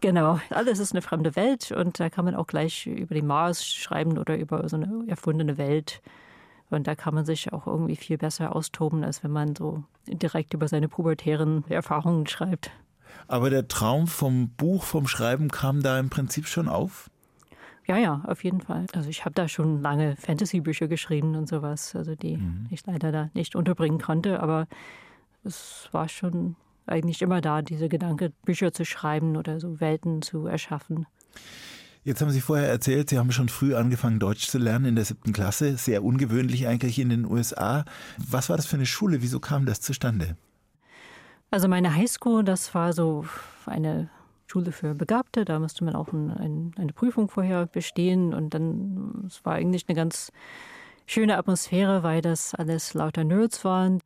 Genau, 0.00 0.40
alles 0.48 0.78
ist 0.78 0.92
eine 0.92 1.02
fremde 1.02 1.36
Welt 1.36 1.72
und 1.72 2.00
da 2.00 2.08
kann 2.08 2.24
man 2.24 2.34
auch 2.34 2.46
gleich 2.46 2.86
über 2.86 3.14
den 3.14 3.26
Mars 3.26 3.66
schreiben 3.66 4.16
oder 4.16 4.38
über 4.38 4.66
so 4.66 4.76
eine 4.76 5.04
erfundene 5.06 5.58
Welt. 5.58 6.00
Und 6.70 6.86
da 6.86 6.94
kann 6.94 7.14
man 7.14 7.26
sich 7.26 7.52
auch 7.52 7.66
irgendwie 7.66 7.96
viel 7.96 8.16
besser 8.16 8.56
austoben, 8.56 9.04
als 9.04 9.22
wenn 9.22 9.30
man 9.30 9.54
so 9.54 9.84
direkt 10.06 10.54
über 10.54 10.68
seine 10.68 10.88
pubertären 10.88 11.64
Erfahrungen 11.68 12.26
schreibt. 12.26 12.70
Aber 13.26 13.50
der 13.50 13.68
Traum 13.68 14.06
vom 14.06 14.50
Buch, 14.50 14.84
vom 14.84 15.06
Schreiben 15.06 15.48
kam 15.50 15.82
da 15.82 15.98
im 15.98 16.10
Prinzip 16.10 16.46
schon 16.46 16.68
auf? 16.68 17.10
Ja, 17.86 17.96
ja, 17.96 18.22
auf 18.26 18.44
jeden 18.44 18.60
Fall. 18.60 18.86
Also 18.92 19.08
ich 19.08 19.24
habe 19.24 19.34
da 19.34 19.48
schon 19.48 19.80
lange 19.80 20.16
Fantasy-Bücher 20.16 20.88
geschrieben 20.88 21.34
und 21.36 21.48
sowas, 21.48 21.96
also 21.96 22.14
die 22.14 22.36
mhm. 22.36 22.66
ich 22.70 22.84
leider 22.86 23.12
da 23.12 23.30
nicht 23.32 23.56
unterbringen 23.56 23.98
konnte, 23.98 24.40
aber 24.40 24.68
es 25.42 25.88
war 25.92 26.08
schon 26.08 26.56
eigentlich 26.86 27.22
immer 27.22 27.40
da, 27.40 27.62
dieser 27.62 27.88
Gedanke, 27.88 28.32
Bücher 28.44 28.72
zu 28.72 28.84
schreiben 28.84 29.36
oder 29.36 29.58
so 29.58 29.80
Welten 29.80 30.20
zu 30.20 30.46
erschaffen. 30.46 31.06
Jetzt 32.04 32.20
haben 32.22 32.30
Sie 32.30 32.40
vorher 32.40 32.68
erzählt, 32.68 33.10
Sie 33.10 33.18
haben 33.18 33.32
schon 33.32 33.48
früh 33.48 33.74
angefangen, 33.74 34.18
Deutsch 34.18 34.48
zu 34.48 34.58
lernen 34.58 34.86
in 34.86 34.96
der 34.96 35.04
siebten 35.04 35.32
Klasse. 35.32 35.76
Sehr 35.76 36.04
ungewöhnlich 36.04 36.66
eigentlich 36.66 36.98
in 36.98 37.10
den 37.10 37.26
USA. 37.26 37.84
Was 38.16 38.48
war 38.48 38.56
das 38.56 38.66
für 38.66 38.76
eine 38.76 38.86
Schule? 38.86 39.20
Wieso 39.22 39.40
kam 39.40 39.66
das 39.66 39.80
zustande? 39.80 40.36
Also 41.50 41.66
meine 41.66 41.94
Highschool, 41.94 42.44
das 42.44 42.74
war 42.74 42.92
so 42.92 43.24
eine 43.64 44.10
Schule 44.46 44.72
für 44.72 44.94
Begabte. 44.94 45.44
Da 45.44 45.58
musste 45.58 45.84
man 45.84 45.94
auch 45.94 46.12
ein, 46.12 46.30
ein, 46.30 46.72
eine 46.76 46.92
Prüfung 46.92 47.28
vorher 47.28 47.66
bestehen. 47.66 48.34
Und 48.34 48.52
dann, 48.52 49.24
es 49.26 49.44
war 49.44 49.54
eigentlich 49.54 49.86
eine 49.88 49.96
ganz 49.96 50.30
schöne 51.06 51.38
Atmosphäre, 51.38 52.02
weil 52.02 52.20
das 52.20 52.54
alles 52.54 52.92
lauter 52.92 53.24
Nerds 53.24 53.64
waren. 53.64 54.00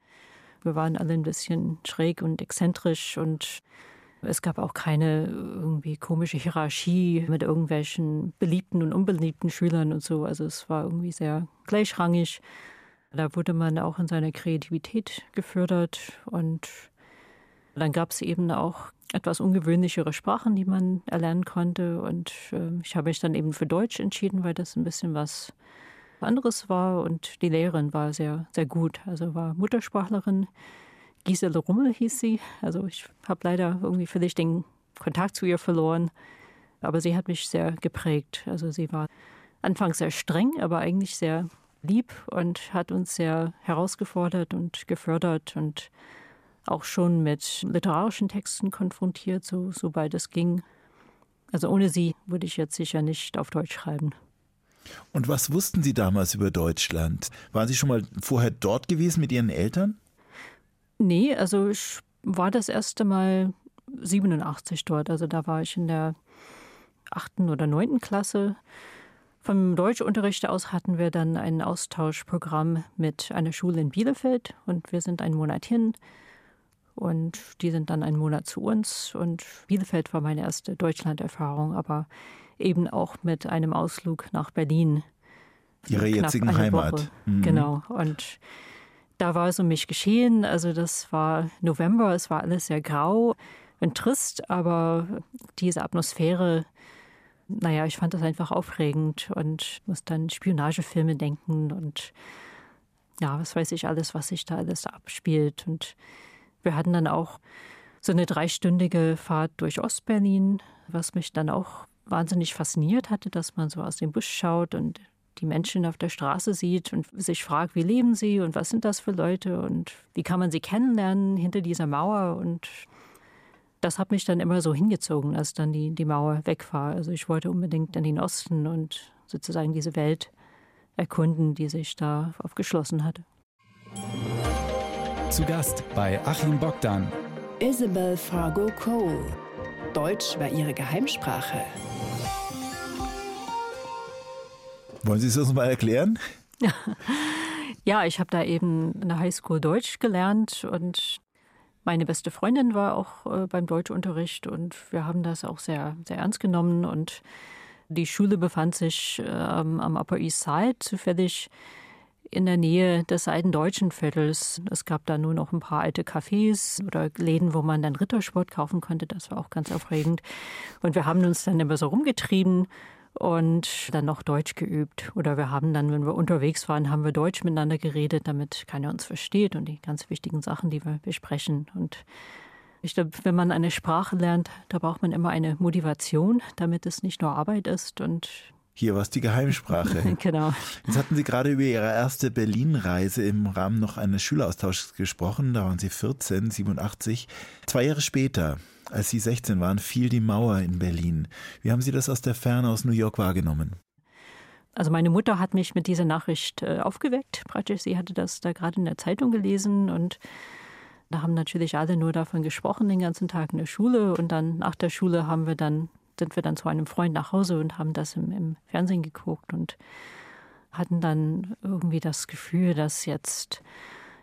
Wir 0.63 0.77
waren 0.77 0.97
alle 0.97 1.15
ein 1.15 1.23
bisschen 1.23 1.79
schräg 1.85 2.23
und 2.23 2.41
exzentrisch 2.41 3.19
und 3.19 3.63
es 4.25 4.41
gab 4.41 4.59
auch 4.59 4.73
keine 4.73 5.27
irgendwie 5.27 5.97
komische 5.97 6.37
Hierarchie 6.37 7.27
mit 7.29 7.43
irgendwelchen 7.43 8.33
beliebten 8.39 8.81
und 8.81 8.93
unbeliebten 8.93 9.51
Schülern 9.51 9.93
und 9.93 10.05
so. 10.05 10.25
Also 10.25 10.45
es 10.45 10.71
war 10.71 10.85
irgendwie 10.85 11.11
sehr 11.11 11.49
gleichrangig. 11.67 12.41
Da 13.11 13.35
wurde 13.35 13.53
man 13.53 13.81
auch 13.81 13.99
in 13.99 14.07
seiner 14.07 14.31
Kreativität 14.31 15.23
gefördert 15.33 16.21
und 16.27 16.69
dann 17.75 17.93
gab 17.93 18.11
es 18.11 18.23
eben 18.23 18.51
auch 18.51 18.93
etwas 19.13 19.41
ungewöhnlichere 19.41 20.13
Sprachen, 20.13 20.57
die 20.57 20.65
man 20.65 21.03
erlernen 21.07 21.45
konnte. 21.45 22.01
Und 22.01 22.33
äh, 22.53 22.81
ich 22.83 22.97
habe 22.97 23.11
mich 23.11 23.21
dann 23.21 23.35
eben 23.35 23.53
für 23.53 23.67
Deutsch 23.67 24.01
entschieden, 24.01 24.43
weil 24.43 24.55
das 24.55 24.77
ein 24.77 24.85
bisschen 24.85 25.15
was 25.15 25.53
anderes 26.21 26.69
war. 26.69 27.03
Und 27.03 27.43
die 27.43 27.49
Lehrerin 27.49 27.93
war 27.93 28.13
sehr, 28.13 28.47
sehr 28.53 28.67
gut. 28.67 29.01
Also 29.07 29.35
war 29.35 29.55
Muttersprachlerin. 29.55 30.47
Gisele 31.25 31.59
Rummel 31.59 31.93
hieß 31.93 32.19
sie. 32.19 32.41
Also 32.61 32.87
ich 32.87 33.07
habe 33.29 33.41
leider 33.45 33.79
irgendwie 33.83 34.07
völlig 34.07 34.35
den 34.35 34.65
Kontakt 34.99 35.37
zu 35.37 35.47
ihr 35.47 35.59
verloren. 35.59 36.11
Aber 36.81 37.01
sie 37.01 37.17
hat 37.17 37.29
mich 37.29 37.49
sehr 37.49 37.73
geprägt. 37.73 38.45
Also 38.47 38.71
sie 38.71 38.91
war 38.93 39.09
anfangs 39.61 39.99
sehr 39.99 40.11
streng, 40.11 40.61
aber 40.61 40.79
eigentlich 40.79 41.17
sehr 41.17 41.49
lieb 41.83 42.13
und 42.31 42.73
hat 42.73 42.93
uns 42.93 43.15
sehr 43.15 43.53
herausgefordert 43.61 44.55
und 44.55 44.87
gefördert 44.89 45.57
und 45.57 45.91
auch 46.67 46.85
schon 46.85 47.23
mit 47.23 47.63
literarischen 47.63 48.29
Texten 48.29 48.71
konfrontiert, 48.71 49.45
so, 49.45 49.73
sobald 49.73 50.15
es 50.15 50.31
ging. 50.31 50.63
Also 51.51 51.69
ohne 51.69 51.89
sie 51.89 52.15
würde 52.27 52.47
ich 52.47 52.57
jetzt 52.57 52.75
sicher 52.75 53.03
nicht 53.03 53.37
auf 53.39 53.51
Deutsch 53.51 53.75
schreiben. 53.75 54.11
Und 55.13 55.29
was 55.29 55.53
wussten 55.53 55.83
Sie 55.83 55.95
damals 55.95 56.35
über 56.35 56.51
Deutschland? 56.51 57.29
Waren 57.53 57.69
Sie 57.69 57.75
schon 57.75 57.89
mal 57.89 58.03
vorher 58.21 58.51
dort 58.51 58.89
gewesen 58.89 59.21
mit 59.21 59.31
Ihren 59.31 59.51
Eltern? 59.51 59.99
Nee, 60.99 61.35
also 61.35 61.69
ich 61.69 62.01
war 62.23 62.51
das 62.51 62.69
erste 62.69 63.05
Mal 63.05 63.53
87 64.01 64.85
dort. 64.85 65.11
Also 65.11 65.27
da 65.27 65.47
war 65.47 65.63
ich 65.63 65.77
in 65.77 65.87
der 65.87 66.15
achten 67.11 67.51
oder 67.51 67.67
neunten 67.67 68.01
Klasse. 68.01 68.57
Vom 69.41 69.75
Deutschunterricht 69.75 70.49
aus 70.49 70.73
hatten 70.73 70.99
wir 70.99 71.11
dann 71.11 71.37
ein 71.37 71.63
Austauschprogramm 71.63 72.85
mit 72.97 73.33
einer 73.33 73.53
Schule 73.53 73.81
in 73.81 73.91
Bielefeld 73.91 74.55
und 74.67 74.93
wir 74.93 75.01
sind 75.01 75.21
einen 75.21 75.35
Monat 75.35 75.67
hin. 75.67 75.95
Und 76.95 77.39
die 77.63 77.71
sind 77.71 77.91
dann 77.91 78.03
einen 78.03 78.17
Monat 78.17 78.47
zu 78.47 78.63
uns. 78.63 79.15
Und 79.15 79.45
Bielefeld 79.67 80.13
war 80.13 80.21
meine 80.21 80.43
erste 80.43 80.77
Deutschlanderfahrung, 80.77 81.75
aber 81.75 82.07
eben 82.59 82.89
auch 82.89 83.17
mit 83.23 83.47
einem 83.47 83.73
Ausflug 83.73 84.27
nach 84.33 84.51
Berlin. 84.51 85.03
Ihre 85.89 86.07
jetzigen 86.07 86.57
Heimat. 86.57 87.11
Mhm. 87.27 87.43
Genau. 87.43 87.83
Und 87.89 88.39
da 89.19 89.35
war 89.35 89.49
es 89.49 89.59
um 89.59 89.69
mich 89.69 89.87
geschehen. 89.87 90.45
Also 90.45 90.73
das 90.73 91.13
war 91.13 91.51
November, 91.61 92.15
es 92.15 92.31
war 92.31 92.43
alles 92.43 92.67
sehr 92.67 92.81
grau 92.81 93.35
und 93.81 93.97
trist, 93.97 94.49
aber 94.49 95.07
diese 95.59 95.83
Atmosphäre, 95.83 96.67
naja, 97.49 97.85
ich 97.85 97.97
fand 97.97 98.15
das 98.15 98.23
einfach 98.23 98.53
aufregend 98.53 99.31
und 99.35 99.83
muss 99.87 100.05
dann 100.05 100.31
Spionagefilme 100.31 101.17
denken 101.17 101.73
und 101.73 102.13
ja, 103.21 103.39
was 103.39 103.55
weiß 103.55 103.73
ich 103.73 103.87
alles, 103.87 104.15
was 104.15 104.29
sich 104.29 104.45
da 104.45 104.57
alles 104.57 104.87
abspielt. 104.87 105.67
Und 105.67 105.97
wir 106.63 106.75
hatten 106.77 106.93
dann 106.93 107.07
auch 107.07 107.39
so 108.01 108.13
eine 108.13 108.27
dreistündige 108.27 109.17
Fahrt 109.17 109.53
durch 109.59 109.81
Ostberlin, 109.81 110.61
was 110.89 111.15
mich 111.15 111.33
dann 111.33 111.51
auch 111.51 111.87
wahnsinnig 112.05 112.55
fasziniert 112.55 113.11
hatte, 113.11 113.31
dass 113.31 113.57
man 113.57 113.69
so 113.69 113.83
aus 113.83 113.97
dem 113.97 114.13
Bus 114.13 114.25
schaut 114.25 114.75
und 114.75 115.01
die 115.39 115.47
Menschen 115.47 115.87
auf 115.87 115.97
der 115.97 116.09
Straße 116.09 116.53
sieht 116.53 116.93
und 116.93 117.07
sich 117.13 117.45
fragt, 117.45 117.75
wie 117.75 117.83
leben 117.83 118.15
sie 118.15 118.41
und 118.41 118.55
was 118.55 118.71
sind 118.71 118.85
das 118.85 119.01
für 119.01 119.13
Leute 119.13 119.61
und 119.61 119.93
wie 120.15 120.23
kann 120.23 120.39
man 120.39 120.51
sie 120.51 120.61
kennenlernen 120.61 121.37
hinter 121.37 121.61
dieser 121.61 121.87
Mauer. 121.87 122.37
Und 122.37 122.69
das 123.81 123.99
hat 123.99 124.11
mich 124.11 124.25
dann 124.25 124.41
immer 124.41 124.61
so 124.61 124.75
hingezogen, 124.75 125.35
als 125.35 125.55
dann 125.55 125.73
die, 125.73 125.95
die 125.95 126.05
Mauer 126.05 126.43
weg 126.45 126.73
war. 126.73 126.95
Also 126.95 127.13
ich 127.13 127.29
wollte 127.29 127.51
unbedingt 127.51 127.97
in 127.97 128.05
den 128.05 128.21
Osten 128.21 128.67
und 128.67 129.13
sozusagen 129.27 129.73
diese 129.73 129.97
Welt 129.97 130.31
erkunden, 130.97 131.55
die 131.55 131.69
sich 131.69 131.97
da 131.97 132.35
aufgeschlossen 132.39 133.05
hatte. 133.05 133.25
Zu 135.33 135.47
Gast 135.47 135.83
bei 135.95 136.21
Achim 136.27 136.59
Bogdan. 136.59 137.11
Isabel 137.59 138.19
Fargo 138.19 138.67
Cole. 138.79 139.25
Deutsch 139.95 140.39
war 140.39 140.51
ihre 140.51 140.75
Geheimsprache. 140.75 141.63
Wollen 145.05 145.21
Sie 145.21 145.29
es 145.29 145.39
uns 145.39 145.55
mal 145.55 145.71
erklären? 145.71 146.19
Ja, 147.85 148.05
ich 148.05 148.21
habe 148.21 148.31
da 148.31 148.45
eben 148.45 148.93
in 149.01 149.09
der 149.09 149.19
Highschool 149.19 149.59
Deutsch 149.59 149.99
gelernt 149.99 150.65
und 150.71 151.17
meine 151.83 152.07
beste 152.07 152.31
Freundin 152.31 152.75
war 152.75 152.95
auch 152.95 153.27
äh, 153.27 153.47
beim 153.49 153.67
Deutschunterricht 153.67 154.47
und 154.47 154.77
wir 154.93 155.05
haben 155.05 155.25
das 155.25 155.45
auch 155.45 155.59
sehr, 155.59 155.97
sehr 156.07 156.19
ernst 156.19 156.39
genommen 156.39 156.85
und 156.85 157.23
die 157.89 158.07
Schule 158.07 158.39
befand 158.39 158.77
sich 158.77 159.21
ähm, 159.27 159.81
am 159.81 159.97
Upper 159.97 160.19
East 160.19 160.43
Side 160.43 160.77
zufällig 160.79 161.51
in 162.31 162.47
der 162.47 162.57
Nähe 162.57 163.05
des 163.05 163.29
alten 163.29 163.53
deutschen 163.53 163.91
Viertels. 163.91 164.63
Es 164.71 164.85
gab 164.85 165.05
da 165.07 165.19
nur 165.19 165.35
noch 165.35 165.53
ein 165.53 165.61
paar 165.61 165.81
alte 165.81 166.03
Cafés 166.03 166.85
oder 166.87 167.11
Läden, 167.17 167.55
wo 167.55 167.63
man 167.63 167.83
dann 167.83 167.97
Rittersport 167.97 168.51
kaufen 168.51 168.81
konnte. 168.81 169.07
Das 169.07 169.31
war 169.31 169.39
auch 169.39 169.51
ganz 169.51 169.71
aufregend. 169.71 170.23
Und 170.81 170.95
wir 170.95 171.05
haben 171.05 171.25
uns 171.25 171.45
dann 171.45 171.61
immer 171.61 171.77
so 171.77 171.89
rumgetrieben 171.89 172.69
und 173.15 173.93
dann 173.93 174.05
noch 174.05 174.23
Deutsch 174.23 174.55
geübt. 174.55 175.13
Oder 175.15 175.37
wir 175.37 175.51
haben 175.51 175.75
dann, 175.75 175.91
wenn 175.93 176.07
wir 176.07 176.15
unterwegs 176.15 176.69
waren, 176.69 176.91
haben 176.91 177.05
wir 177.05 177.13
Deutsch 177.13 177.45
miteinander 177.45 177.79
geredet, 177.79 178.27
damit 178.27 178.65
keiner 178.67 178.91
uns 178.91 179.05
versteht 179.05 179.55
und 179.55 179.67
die 179.67 179.81
ganz 179.83 180.09
wichtigen 180.09 180.43
Sachen, 180.43 180.71
die 180.71 180.85
wir 180.85 180.99
besprechen. 181.03 181.67
Und 181.75 182.05
ich 182.81 182.95
glaube, 182.95 183.11
wenn 183.23 183.35
man 183.35 183.53
eine 183.53 183.71
Sprache 183.71 184.17
lernt, 184.17 184.51
da 184.69 184.79
braucht 184.79 185.03
man 185.03 185.13
immer 185.13 185.29
eine 185.29 185.57
Motivation, 185.59 186.43
damit 186.57 186.87
es 186.87 187.03
nicht 187.03 187.23
nur 187.23 187.33
Arbeit 187.33 187.67
ist. 187.67 188.01
Und 188.01 188.29
Hier 188.75 188.95
war 188.95 189.03
es 189.03 189.11
die 189.11 189.21
Geheimsprache. 189.21 190.17
genau. 190.21 190.55
Jetzt 190.87 190.97
hatten 190.97 191.15
Sie 191.15 191.25
gerade 191.25 191.51
über 191.51 191.63
Ihre 191.63 191.85
erste 191.85 192.31
Berlin-Reise 192.31 193.23
im 193.23 193.47
Rahmen 193.47 193.81
noch 193.81 193.99
eines 193.99 194.23
Schüleraustauschs 194.23 194.95
gesprochen. 194.95 195.53
Da 195.55 195.65
waren 195.65 195.79
Sie 195.79 195.91
14, 195.91 196.51
87. 196.51 197.29
Zwei 197.67 197.85
Jahre 197.85 198.01
später, 198.01 198.59
als 198.91 199.11
Sie 199.11 199.19
16 199.19 199.61
waren, 199.61 199.79
fiel 199.79 200.09
die 200.09 200.21
Mauer 200.21 200.61
in 200.61 200.79
Berlin. 200.79 201.29
Wie 201.61 201.71
haben 201.71 201.83
Sie 201.83 201.93
das 201.93 202.09
aus 202.09 202.23
der 202.23 202.35
Ferne 202.35 202.71
aus 202.71 202.85
New 202.85 202.93
York 202.93 203.19
wahrgenommen? 203.19 203.77
Also 204.75 204.91
meine 204.91 205.11
Mutter 205.11 205.39
hat 205.39 205.53
mich 205.53 205.75
mit 205.75 205.87
dieser 205.87 206.07
Nachricht 206.07 206.63
äh, 206.63 206.79
aufgeweckt. 206.79 207.45
Praktisch, 207.47 207.83
sie 207.83 207.99
hatte 207.99 208.15
das 208.15 208.41
da 208.41 208.53
gerade 208.53 208.79
in 208.79 208.87
der 208.87 208.97
Zeitung 208.97 209.31
gelesen 209.31 209.91
und 209.91 210.19
da 211.11 211.21
haben 211.21 211.35
natürlich 211.35 211.77
alle 211.77 211.99
nur 211.99 212.13
davon 212.13 212.43
gesprochen 212.43 212.89
den 212.89 212.99
ganzen 212.99 213.29
Tag 213.29 213.53
in 213.53 213.59
der 213.59 213.67
Schule 213.67 214.15
und 214.15 214.33
dann 214.33 214.57
nach 214.57 214.75
der 214.75 214.89
Schule 214.89 215.27
haben 215.27 215.47
wir 215.47 215.57
dann 215.57 215.91
sind 216.19 216.37
wir 216.37 216.43
dann 216.43 216.57
zu 216.57 216.69
einem 216.69 216.87
Freund 216.87 217.15
nach 217.15 217.33
Hause 217.33 217.59
und 217.59 217.79
haben 217.79 217.93
das 217.93 218.17
im, 218.17 218.33
im 218.33 218.57
Fernsehen 218.67 219.03
geguckt 219.03 219.53
und 219.53 219.77
hatten 220.73 221.01
dann 221.01 221.57
irgendwie 221.63 222.01
das 222.01 222.27
Gefühl, 222.27 222.75
dass 222.75 223.05
jetzt 223.07 223.63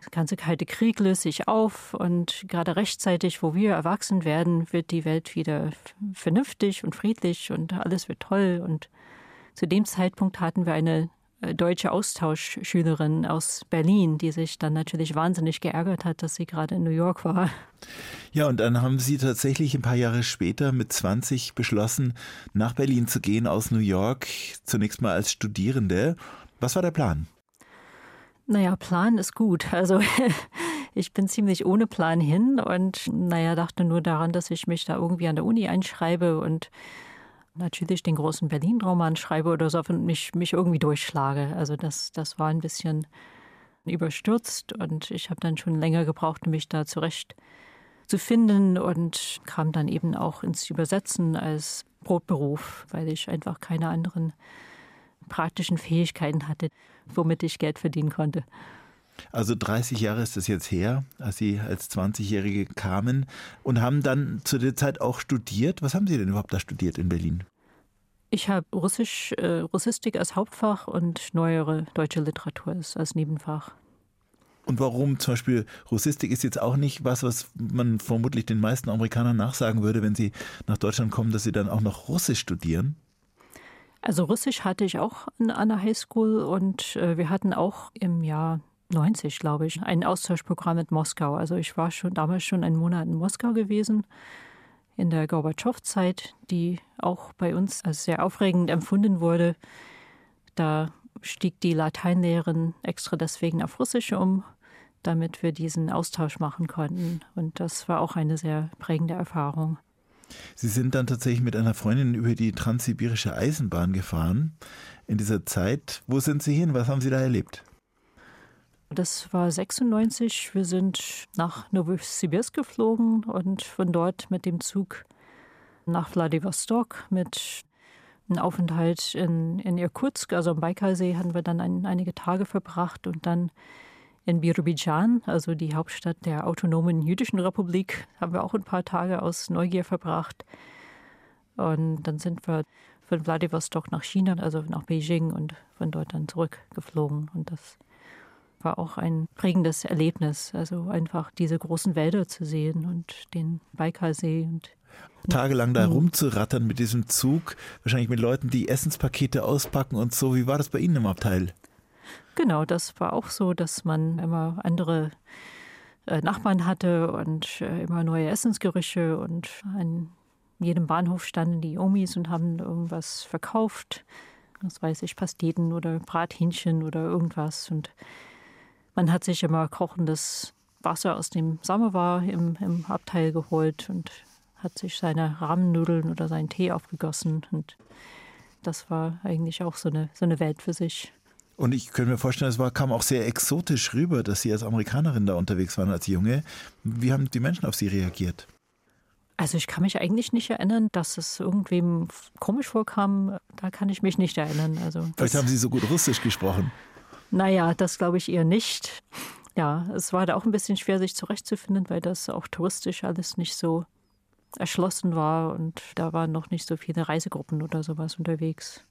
der 0.04 0.10
ganze 0.10 0.36
Kalte 0.36 0.64
Krieg 0.64 0.98
löst 0.98 1.22
sich 1.22 1.46
auf 1.46 1.94
und 1.94 2.44
gerade 2.48 2.76
rechtzeitig, 2.76 3.42
wo 3.42 3.54
wir 3.54 3.72
erwachsen 3.72 4.24
werden, 4.24 4.72
wird 4.72 4.90
die 4.90 5.04
Welt 5.04 5.34
wieder 5.36 5.70
vernünftig 6.14 6.84
und 6.84 6.96
friedlich 6.96 7.52
und 7.52 7.74
alles 7.74 8.08
wird 8.08 8.20
toll. 8.20 8.62
Und 8.64 8.88
zu 9.54 9.66
dem 9.66 9.84
Zeitpunkt 9.84 10.40
hatten 10.40 10.64
wir 10.64 10.72
eine 10.72 11.10
deutsche 11.40 11.90
Austauschschülerin 11.90 13.24
aus 13.24 13.62
Berlin, 13.70 14.18
die 14.18 14.30
sich 14.30 14.58
dann 14.58 14.74
natürlich 14.74 15.14
wahnsinnig 15.14 15.60
geärgert 15.60 16.04
hat, 16.04 16.22
dass 16.22 16.34
sie 16.34 16.46
gerade 16.46 16.74
in 16.74 16.82
New 16.82 16.90
York 16.90 17.24
war. 17.24 17.50
Ja, 18.32 18.46
und 18.46 18.58
dann 18.60 18.82
haben 18.82 18.98
Sie 18.98 19.16
tatsächlich 19.16 19.74
ein 19.74 19.82
paar 19.82 19.94
Jahre 19.94 20.22
später 20.22 20.72
mit 20.72 20.92
20 20.92 21.54
beschlossen, 21.54 22.12
nach 22.52 22.74
Berlin 22.74 23.06
zu 23.06 23.20
gehen 23.20 23.46
aus 23.46 23.70
New 23.70 23.78
York, 23.78 24.26
zunächst 24.64 25.00
mal 25.00 25.12
als 25.12 25.32
Studierende. 25.32 26.16
Was 26.60 26.74
war 26.74 26.82
der 26.82 26.90
Plan? 26.90 27.26
Naja, 28.46 28.76
Plan 28.76 29.16
ist 29.16 29.34
gut. 29.34 29.72
Also 29.72 30.00
ich 30.94 31.12
bin 31.12 31.28
ziemlich 31.28 31.64
ohne 31.64 31.86
Plan 31.86 32.20
hin 32.20 32.60
und 32.60 33.08
naja, 33.12 33.54
dachte 33.54 33.84
nur 33.84 34.02
daran, 34.02 34.32
dass 34.32 34.50
ich 34.50 34.66
mich 34.66 34.84
da 34.84 34.96
irgendwie 34.96 35.28
an 35.28 35.36
der 35.36 35.44
Uni 35.44 35.68
einschreibe 35.68 36.38
und 36.40 36.70
natürlich 37.54 38.02
den 38.02 38.16
großen 38.16 38.48
Berlin-Roman 38.48 39.16
schreibe 39.16 39.50
oder 39.50 39.70
so 39.70 39.80
und 39.88 40.04
mich, 40.04 40.34
mich 40.34 40.52
irgendwie 40.52 40.78
durchschlage. 40.78 41.54
Also 41.56 41.76
das, 41.76 42.12
das 42.12 42.38
war 42.38 42.48
ein 42.48 42.60
bisschen 42.60 43.06
überstürzt 43.84 44.72
und 44.74 45.10
ich 45.10 45.30
habe 45.30 45.40
dann 45.40 45.56
schon 45.56 45.74
länger 45.74 46.04
gebraucht, 46.04 46.46
mich 46.46 46.68
da 46.68 46.86
zurecht 46.86 47.34
zu 48.06 48.18
finden 48.18 48.76
und 48.76 49.40
kam 49.46 49.72
dann 49.72 49.88
eben 49.88 50.14
auch 50.14 50.42
ins 50.42 50.68
Übersetzen 50.68 51.36
als 51.36 51.84
Brotberuf, 52.02 52.86
weil 52.90 53.08
ich 53.08 53.28
einfach 53.28 53.60
keine 53.60 53.88
anderen 53.88 54.32
praktischen 55.28 55.78
Fähigkeiten 55.78 56.48
hatte, 56.48 56.70
womit 57.06 57.42
ich 57.42 57.58
Geld 57.58 57.78
verdienen 57.78 58.10
konnte. 58.10 58.44
Also 59.32 59.54
30 59.54 60.00
Jahre 60.00 60.22
ist 60.22 60.36
es 60.36 60.46
jetzt 60.46 60.70
her, 60.70 61.04
als 61.18 61.38
Sie 61.38 61.60
als 61.60 61.90
20-Jährige 61.90 62.66
kamen 62.66 63.26
und 63.62 63.80
haben 63.80 64.02
dann 64.02 64.40
zu 64.44 64.58
der 64.58 64.76
Zeit 64.76 65.00
auch 65.00 65.20
studiert. 65.20 65.82
Was 65.82 65.94
haben 65.94 66.06
Sie 66.06 66.18
denn 66.18 66.28
überhaupt 66.28 66.52
da 66.52 66.60
studiert 66.60 66.98
in 66.98 67.08
Berlin? 67.08 67.44
Ich 68.30 68.48
habe 68.48 68.66
Russisch, 68.72 69.32
äh, 69.38 69.60
Russistik 69.60 70.16
als 70.16 70.36
Hauptfach 70.36 70.86
und 70.86 71.34
neuere 71.34 71.86
deutsche 71.94 72.20
Literatur 72.20 72.76
als 72.94 73.14
Nebenfach. 73.14 73.72
Und 74.66 74.78
warum 74.78 75.18
zum 75.18 75.32
Beispiel 75.32 75.66
Russistik 75.90 76.30
ist 76.30 76.44
jetzt 76.44 76.60
auch 76.60 76.76
nicht 76.76 77.02
was, 77.02 77.24
was 77.24 77.50
man 77.54 77.98
vermutlich 77.98 78.46
den 78.46 78.60
meisten 78.60 78.88
Amerikanern 78.88 79.36
nachsagen 79.36 79.82
würde, 79.82 80.00
wenn 80.00 80.14
sie 80.14 80.30
nach 80.68 80.78
Deutschland 80.78 81.10
kommen, 81.10 81.32
dass 81.32 81.42
sie 81.42 81.50
dann 81.50 81.68
auch 81.68 81.80
noch 81.80 82.08
Russisch 82.08 82.38
studieren? 82.38 82.94
Also 84.02 84.24
Russisch 84.24 84.60
hatte 84.60 84.84
ich 84.84 84.98
auch 84.98 85.26
an 85.38 85.68
der 85.68 85.82
Highschool 85.82 86.42
und 86.42 86.94
äh, 86.96 87.18
wir 87.18 87.28
hatten 87.28 87.52
auch 87.52 87.90
im 87.94 88.22
Jahr 88.22 88.60
90, 88.92 89.38
glaube 89.38 89.66
ich, 89.66 89.82
ein 89.82 90.04
Austauschprogramm 90.04 90.76
mit 90.76 90.90
Moskau. 90.90 91.34
Also 91.34 91.56
ich 91.56 91.76
war 91.76 91.90
schon 91.90 92.14
damals 92.14 92.44
schon 92.44 92.64
einen 92.64 92.76
Monat 92.76 93.06
in 93.06 93.14
Moskau 93.14 93.52
gewesen, 93.52 94.06
in 94.96 95.10
der 95.10 95.26
Gorbatschow-Zeit, 95.26 96.34
die 96.50 96.78
auch 96.98 97.32
bei 97.34 97.54
uns 97.54 97.84
als 97.84 98.04
sehr 98.04 98.24
aufregend 98.24 98.70
empfunden 98.70 99.20
wurde. 99.20 99.56
Da 100.54 100.92
stieg 101.22 101.60
die 101.60 101.74
Lateinlehrerin 101.74 102.74
extra 102.82 103.16
deswegen 103.16 103.62
auf 103.62 103.78
Russisch 103.78 104.12
um, 104.12 104.44
damit 105.02 105.42
wir 105.42 105.52
diesen 105.52 105.90
Austausch 105.90 106.38
machen 106.38 106.66
konnten. 106.66 107.20
Und 107.34 107.60
das 107.60 107.88
war 107.88 108.00
auch 108.00 108.16
eine 108.16 108.36
sehr 108.36 108.70
prägende 108.78 109.14
Erfahrung. 109.14 109.78
Sie 110.54 110.68
sind 110.68 110.94
dann 110.94 111.06
tatsächlich 111.06 111.42
mit 111.42 111.56
einer 111.56 111.74
Freundin 111.74 112.14
über 112.14 112.34
die 112.34 112.52
transsibirische 112.52 113.34
Eisenbahn 113.34 113.92
gefahren 113.92 114.52
in 115.06 115.18
dieser 115.18 115.44
Zeit. 115.44 116.02
Wo 116.06 116.20
sind 116.20 116.42
Sie 116.42 116.54
hin? 116.54 116.74
Was 116.74 116.88
haben 116.88 117.00
Sie 117.00 117.10
da 117.10 117.20
erlebt? 117.20 117.64
Das 118.92 119.32
war 119.32 119.48
96. 119.48 120.52
Wir 120.52 120.64
sind 120.64 121.28
nach 121.36 121.70
Novosibirsk 121.70 122.52
geflogen 122.52 123.22
und 123.22 123.62
von 123.62 123.92
dort 123.92 124.28
mit 124.32 124.44
dem 124.44 124.58
Zug 124.58 125.04
nach 125.86 126.08
Vladivostok 126.08 127.06
mit 127.08 127.62
einem 128.28 128.40
Aufenthalt 128.40 129.14
in, 129.14 129.60
in 129.60 129.78
Irkutsk, 129.78 130.32
also 130.32 130.50
am 130.50 130.60
Baikalsee, 130.60 131.14
hatten 131.14 131.34
wir 131.34 131.42
dann 131.42 131.60
ein, 131.60 131.86
einige 131.86 132.16
Tage 132.16 132.44
verbracht 132.46 133.06
und 133.06 133.26
dann 133.26 133.52
in 134.26 134.40
Birobidschan, 134.40 135.22
also 135.24 135.54
die 135.54 135.76
Hauptstadt 135.76 136.16
der 136.24 136.48
autonomen 136.48 137.00
jüdischen 137.00 137.38
Republik, 137.38 138.08
haben 138.20 138.32
wir 138.32 138.42
auch 138.42 138.54
ein 138.54 138.64
paar 138.64 138.84
Tage 138.84 139.22
aus 139.22 139.50
Neugier 139.50 139.84
verbracht. 139.84 140.44
Und 141.56 142.02
dann 142.02 142.18
sind 142.18 142.44
wir 142.48 142.64
von 143.02 143.20
Vladivostok 143.20 143.92
nach 143.92 144.02
China, 144.02 144.34
also 144.40 144.62
nach 144.62 144.82
Beijing 144.82 145.32
und 145.32 145.54
von 145.78 145.92
dort 145.92 146.12
dann 146.12 146.26
zurückgeflogen. 146.26 147.30
Und 147.34 147.52
das 147.52 147.78
war 148.62 148.78
auch 148.78 148.98
ein 148.98 149.28
prägendes 149.34 149.84
Erlebnis, 149.84 150.52
also 150.54 150.88
einfach 150.88 151.30
diese 151.32 151.58
großen 151.58 151.94
Wälder 151.94 152.26
zu 152.28 152.44
sehen 152.44 152.84
und 152.86 153.34
den 153.34 153.60
Baikalsee 153.72 154.42
und 154.42 154.70
Tagelang 155.28 155.74
da 155.74 155.86
rumzurattern 155.86 156.66
mit 156.66 156.78
diesem 156.78 157.06
Zug, 157.06 157.56
wahrscheinlich 157.84 158.08
mit 158.08 158.20
Leuten, 158.20 158.48
die 158.48 158.68
Essenspakete 158.68 159.44
auspacken 159.44 159.96
und 159.96 160.14
so. 160.14 160.34
Wie 160.34 160.46
war 160.46 160.56
das 160.58 160.70
bei 160.70 160.78
Ihnen 160.78 160.96
im 160.96 161.06
Abteil? 161.06 161.52
Genau, 162.36 162.64
das 162.64 162.98
war 162.98 163.12
auch 163.12 163.28
so, 163.28 163.52
dass 163.52 163.84
man 163.84 164.18
immer 164.18 164.58
andere 164.62 165.10
äh, 166.06 166.20
Nachbarn 166.22 166.64
hatte 166.64 167.12
und 167.12 167.60
äh, 167.60 167.82
immer 167.82 168.02
neue 168.02 168.28
Essensgerüche 168.28 169.18
und 169.18 169.50
an 169.76 170.10
jedem 170.58 170.86
Bahnhof 170.86 171.24
standen 171.24 171.60
die 171.60 171.78
Omis 171.78 172.16
und 172.16 172.28
haben 172.28 172.58
irgendwas 172.58 173.22
verkauft. 173.22 174.04
Das 174.62 174.82
weiß 174.82 175.02
ich, 175.02 175.16
Pasteten 175.16 175.72
oder 175.72 175.98
Brathähnchen 176.00 176.82
oder 176.82 177.00
irgendwas. 177.02 177.70
Und 177.70 177.90
man 178.94 179.12
hat 179.12 179.24
sich 179.24 179.42
immer 179.42 179.68
kochendes 179.68 180.54
Wasser 180.82 181.16
aus 181.16 181.30
dem 181.30 181.58
Samovar 181.62 182.22
im, 182.22 182.56
im 182.60 182.84
Abteil 182.86 183.32
geholt 183.32 183.88
und 183.90 184.10
hat 184.56 184.78
sich 184.78 184.98
seine 184.98 185.40
Rahmennudeln 185.40 186.10
oder 186.10 186.28
seinen 186.28 186.48
Tee 186.48 186.72
aufgegossen. 186.72 187.46
Und 187.50 187.76
das 188.62 188.90
war 188.90 189.20
eigentlich 189.22 189.62
auch 189.62 189.76
so 189.76 189.88
eine, 189.88 190.10
so 190.14 190.24
eine 190.24 190.40
Welt 190.40 190.62
für 190.62 190.72
sich. 190.72 191.12
Und 191.56 191.72
ich 191.72 191.92
könnte 191.92 192.12
mir 192.12 192.18
vorstellen, 192.18 192.48
es 192.48 192.58
war, 192.58 192.70
kam 192.70 192.90
auch 192.90 193.02
sehr 193.02 193.26
exotisch 193.26 193.92
rüber, 193.92 194.22
dass 194.22 194.40
Sie 194.40 194.50
als 194.50 194.62
Amerikanerin 194.62 195.26
da 195.26 195.34
unterwegs 195.34 195.76
waren, 195.76 195.90
als 195.90 196.06
Junge. 196.06 196.42
Wie 196.84 197.12
haben 197.12 197.30
die 197.30 197.40
Menschen 197.40 197.66
auf 197.66 197.74
Sie 197.74 197.86
reagiert? 197.86 198.48
Also 199.36 199.56
ich 199.56 199.66
kann 199.66 199.82
mich 199.82 200.00
eigentlich 200.00 200.32
nicht 200.32 200.50
erinnern, 200.50 200.88
dass 200.92 201.16
es 201.16 201.40
irgendwem 201.40 202.08
komisch 202.38 202.68
vorkam. 202.68 203.38
Da 203.56 203.70
kann 203.70 203.88
ich 203.88 204.02
mich 204.02 204.18
nicht 204.18 204.36
erinnern. 204.36 204.78
Also 204.84 205.06
Vielleicht 205.16 205.34
haben 205.34 205.48
Sie 205.48 205.56
so 205.56 205.70
gut 205.70 205.88
Russisch 205.90 206.22
gesprochen. 206.22 206.70
Naja, 207.30 207.74
das 207.74 207.98
glaube 207.98 208.16
ich 208.16 208.28
eher 208.30 208.44
nicht. 208.44 209.02
Ja, 209.56 209.88
es 209.94 210.12
war 210.12 210.26
da 210.26 210.34
auch 210.34 210.44
ein 210.44 210.52
bisschen 210.52 210.76
schwer, 210.76 210.98
sich 210.98 211.14
zurechtzufinden, 211.14 211.88
weil 211.88 212.00
das 212.00 212.28
auch 212.28 212.48
touristisch 212.48 213.04
alles 213.04 213.36
nicht 213.36 213.56
so 213.56 213.84
erschlossen 214.56 215.14
war 215.14 215.54
und 215.54 215.80
da 215.94 216.12
waren 216.12 216.32
noch 216.32 216.50
nicht 216.50 216.66
so 216.66 216.76
viele 216.76 217.08
Reisegruppen 217.08 217.62
oder 217.62 217.82
sowas 217.82 218.16
unterwegs. 218.16 218.84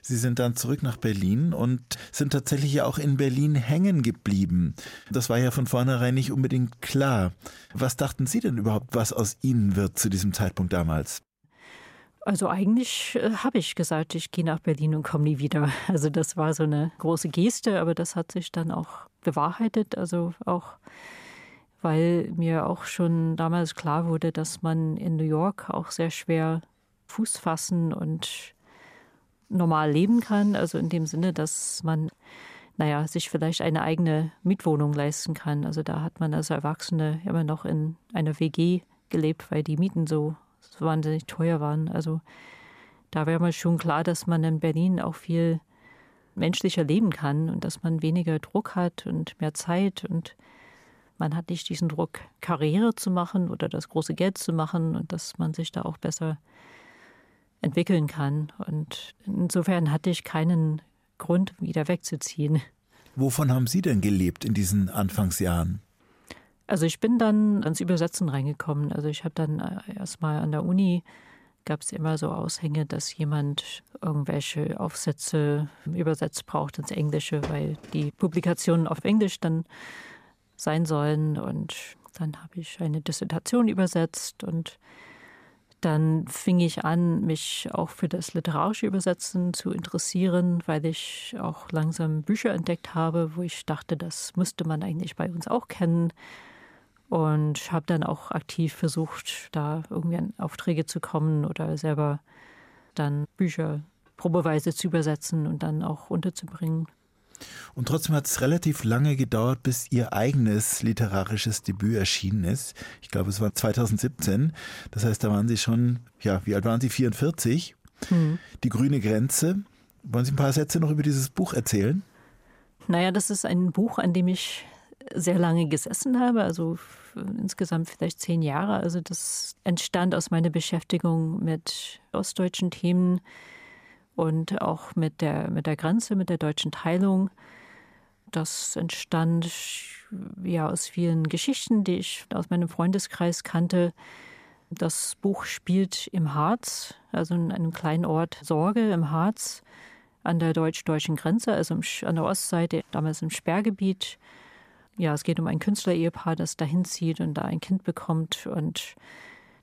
Sie 0.00 0.16
sind 0.16 0.38
dann 0.38 0.56
zurück 0.56 0.82
nach 0.82 0.96
Berlin 0.96 1.52
und 1.52 1.80
sind 2.10 2.32
tatsächlich 2.32 2.72
ja 2.72 2.84
auch 2.84 2.98
in 2.98 3.16
Berlin 3.16 3.54
hängen 3.54 4.02
geblieben. 4.02 4.74
Das 5.10 5.30
war 5.30 5.38
ja 5.38 5.50
von 5.50 5.66
vornherein 5.66 6.14
nicht 6.14 6.32
unbedingt 6.32 6.82
klar. 6.82 7.32
Was 7.72 7.96
dachten 7.96 8.26
Sie 8.26 8.40
denn 8.40 8.58
überhaupt, 8.58 8.94
was 8.94 9.12
aus 9.12 9.36
Ihnen 9.40 9.76
wird 9.76 9.98
zu 9.98 10.08
diesem 10.08 10.32
Zeitpunkt 10.32 10.72
damals? 10.72 11.22
Also 12.24 12.48
eigentlich 12.48 13.16
äh, 13.16 13.32
habe 13.36 13.58
ich 13.58 13.74
gesagt, 13.74 14.14
ich 14.14 14.30
gehe 14.30 14.44
nach 14.44 14.60
Berlin 14.60 14.94
und 14.94 15.02
komme 15.02 15.24
nie 15.24 15.38
wieder. 15.38 15.68
Also 15.88 16.10
das 16.10 16.36
war 16.36 16.54
so 16.54 16.62
eine 16.64 16.92
große 16.98 17.28
Geste, 17.28 17.80
aber 17.80 17.94
das 17.94 18.16
hat 18.16 18.32
sich 18.32 18.52
dann 18.52 18.70
auch 18.70 19.08
bewahrheitet. 19.22 19.96
Also 19.98 20.34
auch 20.44 20.76
weil 21.82 22.32
mir 22.36 22.66
auch 22.66 22.84
schon 22.84 23.36
damals 23.36 23.74
klar 23.74 24.06
wurde, 24.06 24.32
dass 24.32 24.62
man 24.62 24.96
in 24.96 25.16
New 25.16 25.24
York 25.24 25.68
auch 25.68 25.90
sehr 25.90 26.10
schwer 26.10 26.62
Fuß 27.06 27.38
fassen 27.38 27.92
und 27.92 28.54
normal 29.48 29.90
leben 29.90 30.20
kann. 30.20 30.56
Also 30.56 30.78
in 30.78 30.88
dem 30.88 31.06
Sinne, 31.06 31.32
dass 31.32 31.82
man, 31.82 32.10
naja, 32.76 33.06
sich 33.06 33.28
vielleicht 33.28 33.60
eine 33.60 33.82
eigene 33.82 34.30
Mietwohnung 34.44 34.92
leisten 34.92 35.34
kann. 35.34 35.66
Also 35.66 35.82
da 35.82 36.02
hat 36.02 36.20
man 36.20 36.32
als 36.34 36.50
Erwachsene 36.50 37.20
immer 37.26 37.44
noch 37.44 37.64
in 37.64 37.96
einer 38.14 38.38
WG 38.38 38.80
gelebt, 39.10 39.50
weil 39.50 39.62
die 39.62 39.76
Mieten 39.76 40.06
so, 40.06 40.36
so 40.36 40.36
wahnsinnig 40.82 41.26
teuer 41.26 41.60
waren. 41.60 41.88
Also 41.88 42.20
da 43.10 43.26
wäre 43.26 43.40
mir 43.40 43.52
schon 43.52 43.78
klar, 43.78 44.04
dass 44.04 44.26
man 44.26 44.42
in 44.44 44.60
Berlin 44.60 45.00
auch 45.00 45.14
viel 45.14 45.60
menschlicher 46.34 46.84
leben 46.84 47.10
kann 47.10 47.50
und 47.50 47.64
dass 47.64 47.82
man 47.82 48.02
weniger 48.02 48.38
Druck 48.38 48.74
hat 48.74 49.06
und 49.06 49.38
mehr 49.40 49.54
Zeit 49.54 50.04
und 50.04 50.36
man 51.18 51.36
hat 51.36 51.50
nicht 51.50 51.68
diesen 51.68 51.88
Druck, 51.88 52.20
Karriere 52.40 52.94
zu 52.94 53.10
machen 53.10 53.48
oder 53.50 53.68
das 53.68 53.88
große 53.88 54.14
Geld 54.14 54.38
zu 54.38 54.52
machen 54.52 54.96
und 54.96 55.12
dass 55.12 55.38
man 55.38 55.54
sich 55.54 55.70
da 55.70 55.82
auch 55.82 55.98
besser 55.98 56.38
entwickeln 57.60 58.08
kann. 58.08 58.52
Und 58.66 59.14
insofern 59.24 59.92
hatte 59.92 60.10
ich 60.10 60.24
keinen 60.24 60.82
Grund, 61.18 61.54
wieder 61.60 61.86
wegzuziehen. 61.86 62.60
Wovon 63.14 63.52
haben 63.52 63.66
Sie 63.66 63.82
denn 63.82 64.00
gelebt 64.00 64.44
in 64.44 64.54
diesen 64.54 64.88
Anfangsjahren? 64.88 65.80
Also 66.66 66.86
ich 66.86 67.00
bin 67.00 67.18
dann 67.18 67.62
ans 67.64 67.80
Übersetzen 67.80 68.28
reingekommen. 68.28 68.92
Also 68.92 69.08
ich 69.08 69.24
habe 69.24 69.34
dann 69.34 69.60
äh, 69.60 69.98
erstmal 69.98 70.38
an 70.40 70.52
der 70.52 70.64
Uni 70.64 71.02
gab 71.64 71.82
es 71.82 71.92
immer 71.92 72.18
so 72.18 72.30
Aushänge, 72.30 72.86
dass 72.86 73.16
jemand 73.16 73.82
irgendwelche 74.00 74.80
Aufsätze 74.80 75.68
übersetzt 75.86 76.46
braucht 76.46 76.78
ins 76.78 76.90
Englische, 76.90 77.40
weil 77.50 77.78
die 77.92 78.10
Publikationen 78.10 78.88
auf 78.88 79.04
Englisch 79.04 79.38
dann 79.38 79.64
sein 80.56 80.86
sollen. 80.86 81.38
Und 81.38 81.76
dann 82.18 82.36
habe 82.42 82.60
ich 82.60 82.80
eine 82.80 83.00
Dissertation 83.00 83.68
übersetzt 83.68 84.44
und 84.44 84.78
dann 85.80 86.26
fing 86.28 86.60
ich 86.60 86.84
an, 86.84 87.22
mich 87.22 87.68
auch 87.72 87.90
für 87.90 88.08
das 88.08 88.34
literarische 88.34 88.86
Übersetzen 88.86 89.52
zu 89.52 89.72
interessieren, 89.72 90.62
weil 90.66 90.86
ich 90.86 91.34
auch 91.40 91.70
langsam 91.72 92.22
Bücher 92.22 92.52
entdeckt 92.52 92.94
habe, 92.94 93.34
wo 93.34 93.42
ich 93.42 93.66
dachte, 93.66 93.96
das 93.96 94.36
müsste 94.36 94.64
man 94.64 94.82
eigentlich 94.84 95.16
bei 95.16 95.28
uns 95.28 95.48
auch 95.48 95.66
kennen. 95.66 96.12
Und 97.12 97.70
habe 97.70 97.84
dann 97.84 98.04
auch 98.04 98.30
aktiv 98.30 98.72
versucht, 98.72 99.50
da 99.52 99.82
irgendwie 99.90 100.16
an 100.16 100.32
Aufträge 100.38 100.86
zu 100.86 100.98
kommen 100.98 101.44
oder 101.44 101.76
selber 101.76 102.20
dann 102.94 103.26
Bücher 103.36 103.80
probeweise 104.16 104.72
zu 104.72 104.86
übersetzen 104.86 105.46
und 105.46 105.62
dann 105.62 105.82
auch 105.82 106.08
unterzubringen. 106.08 106.86
Und 107.74 107.88
trotzdem 107.88 108.14
hat 108.14 108.24
es 108.24 108.40
relativ 108.40 108.82
lange 108.82 109.14
gedauert, 109.14 109.62
bis 109.62 109.92
ihr 109.92 110.14
eigenes 110.14 110.82
literarisches 110.82 111.60
Debüt 111.60 111.96
erschienen 111.96 112.44
ist. 112.44 112.72
Ich 113.02 113.10
glaube, 113.10 113.28
es 113.28 113.42
war 113.42 113.54
2017. 113.54 114.54
Das 114.90 115.04
heißt, 115.04 115.22
da 115.22 115.28
waren 115.28 115.48
Sie 115.48 115.58
schon, 115.58 115.98
ja, 116.22 116.40
wie 116.46 116.54
alt 116.54 116.64
waren 116.64 116.80
Sie? 116.80 116.88
44. 116.88 117.76
Hm. 118.08 118.38
Die 118.64 118.70
grüne 118.70 119.00
Grenze. 119.00 119.62
Wollen 120.02 120.24
Sie 120.24 120.32
ein 120.32 120.36
paar 120.36 120.54
Sätze 120.54 120.80
noch 120.80 120.88
über 120.88 121.02
dieses 121.02 121.28
Buch 121.28 121.52
erzählen? 121.52 122.02
Naja, 122.88 123.10
das 123.10 123.28
ist 123.28 123.44
ein 123.44 123.70
Buch, 123.70 123.98
an 123.98 124.14
dem 124.14 124.28
ich 124.28 124.64
sehr 125.14 125.38
lange 125.38 125.68
gesessen 125.68 126.18
habe, 126.18 126.42
also 126.42 126.78
insgesamt 127.14 127.88
vielleicht 127.88 128.20
zehn 128.20 128.42
Jahre. 128.42 128.74
Also 128.74 129.00
das 129.00 129.56
entstand 129.64 130.14
aus 130.14 130.30
meiner 130.30 130.50
Beschäftigung 130.50 131.42
mit 131.42 132.00
ostdeutschen 132.12 132.70
Themen 132.70 133.20
und 134.14 134.60
auch 134.60 134.94
mit 134.94 135.20
der, 135.20 135.50
mit 135.50 135.66
der 135.66 135.76
Grenze, 135.76 136.14
mit 136.16 136.28
der 136.28 136.38
deutschen 136.38 136.70
Teilung. 136.72 137.30
Das 138.30 138.76
entstand 138.76 139.50
ja 140.42 140.68
aus 140.68 140.88
vielen 140.88 141.28
Geschichten, 141.28 141.84
die 141.84 141.96
ich 141.96 142.26
aus 142.32 142.50
meinem 142.50 142.68
Freundeskreis 142.68 143.44
kannte. 143.44 143.92
Das 144.70 145.16
Buch 145.20 145.44
spielt 145.44 146.06
im 146.08 146.34
Harz, 146.34 146.94
also 147.12 147.34
in 147.34 147.52
einem 147.52 147.72
kleinen 147.72 148.06
Ort 148.06 148.38
Sorge 148.42 148.90
im 148.90 149.10
Harz 149.10 149.62
an 150.22 150.38
der 150.38 150.52
deutsch-deutschen 150.52 151.16
Grenze, 151.16 151.52
also 151.52 151.78
an 152.06 152.14
der 152.14 152.24
Ostseite, 152.24 152.82
damals 152.90 153.22
im 153.22 153.30
Sperrgebiet. 153.30 154.18
Ja, 154.98 155.14
es 155.14 155.24
geht 155.24 155.40
um 155.40 155.46
ein 155.46 155.58
Künstlerehepaar, 155.58 156.36
das 156.36 156.56
dahin 156.56 156.84
zieht 156.84 157.20
und 157.20 157.34
da 157.34 157.42
ein 157.42 157.60
Kind 157.60 157.82
bekommt 157.82 158.46
und 158.46 158.94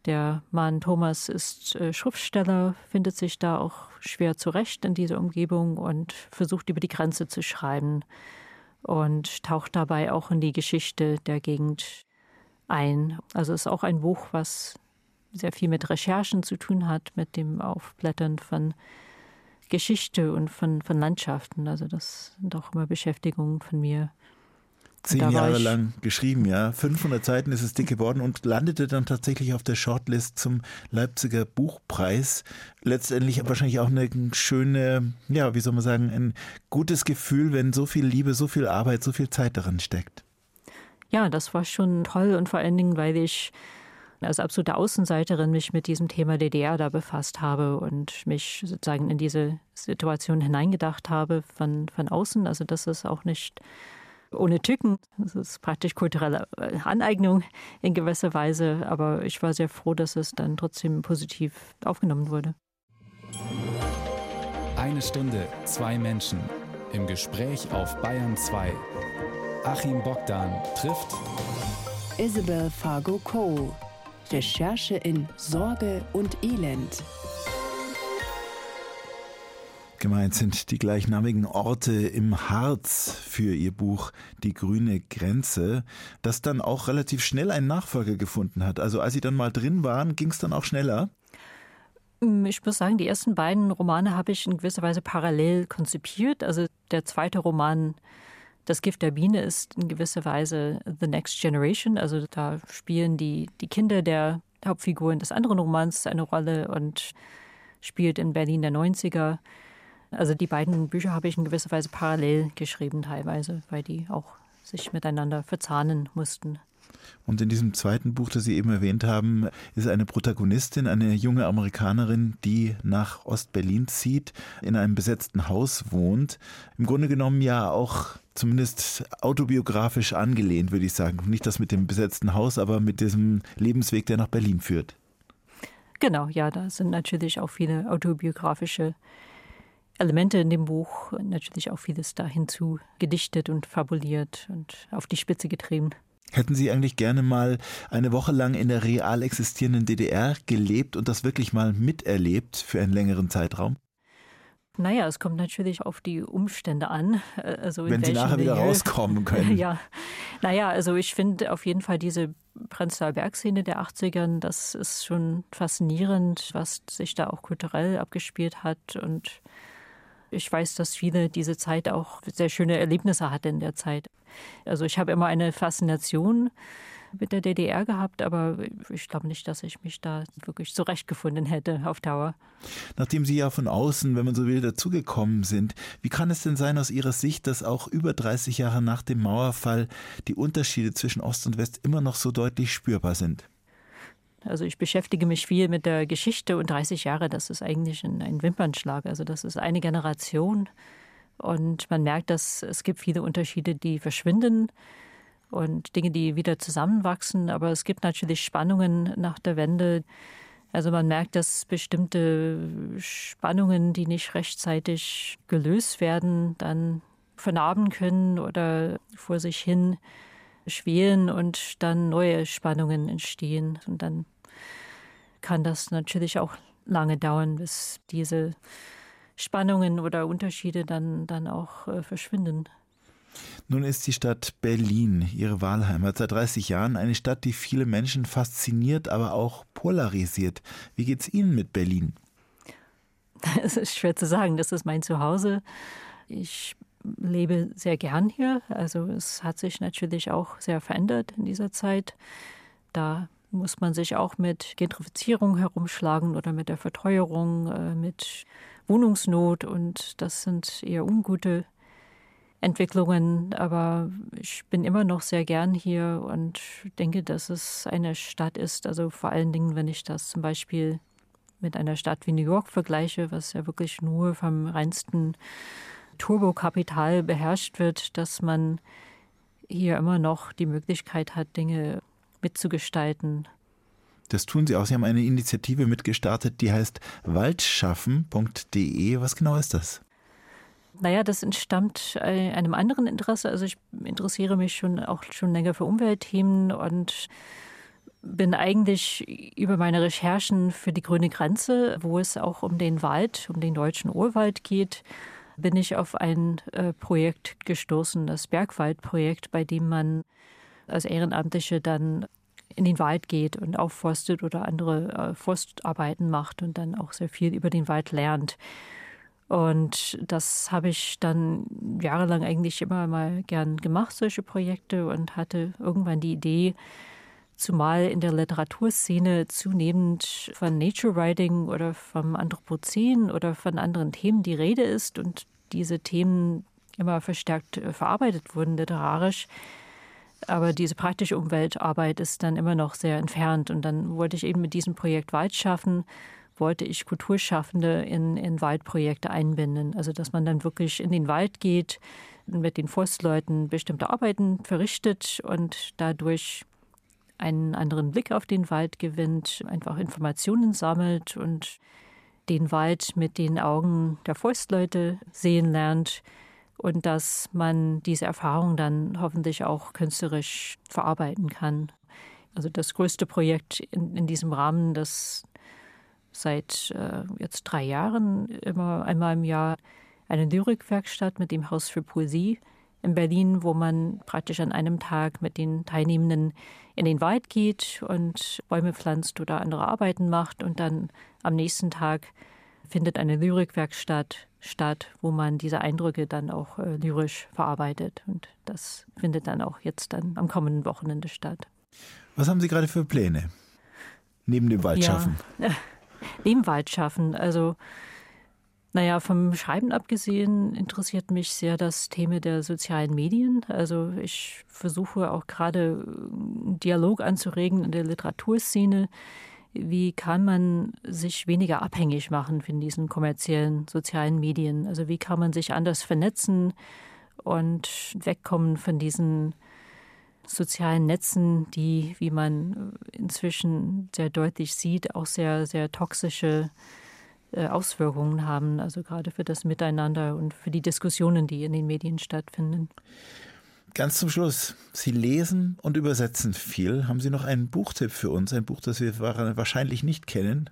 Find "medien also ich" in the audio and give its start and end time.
413.13-414.65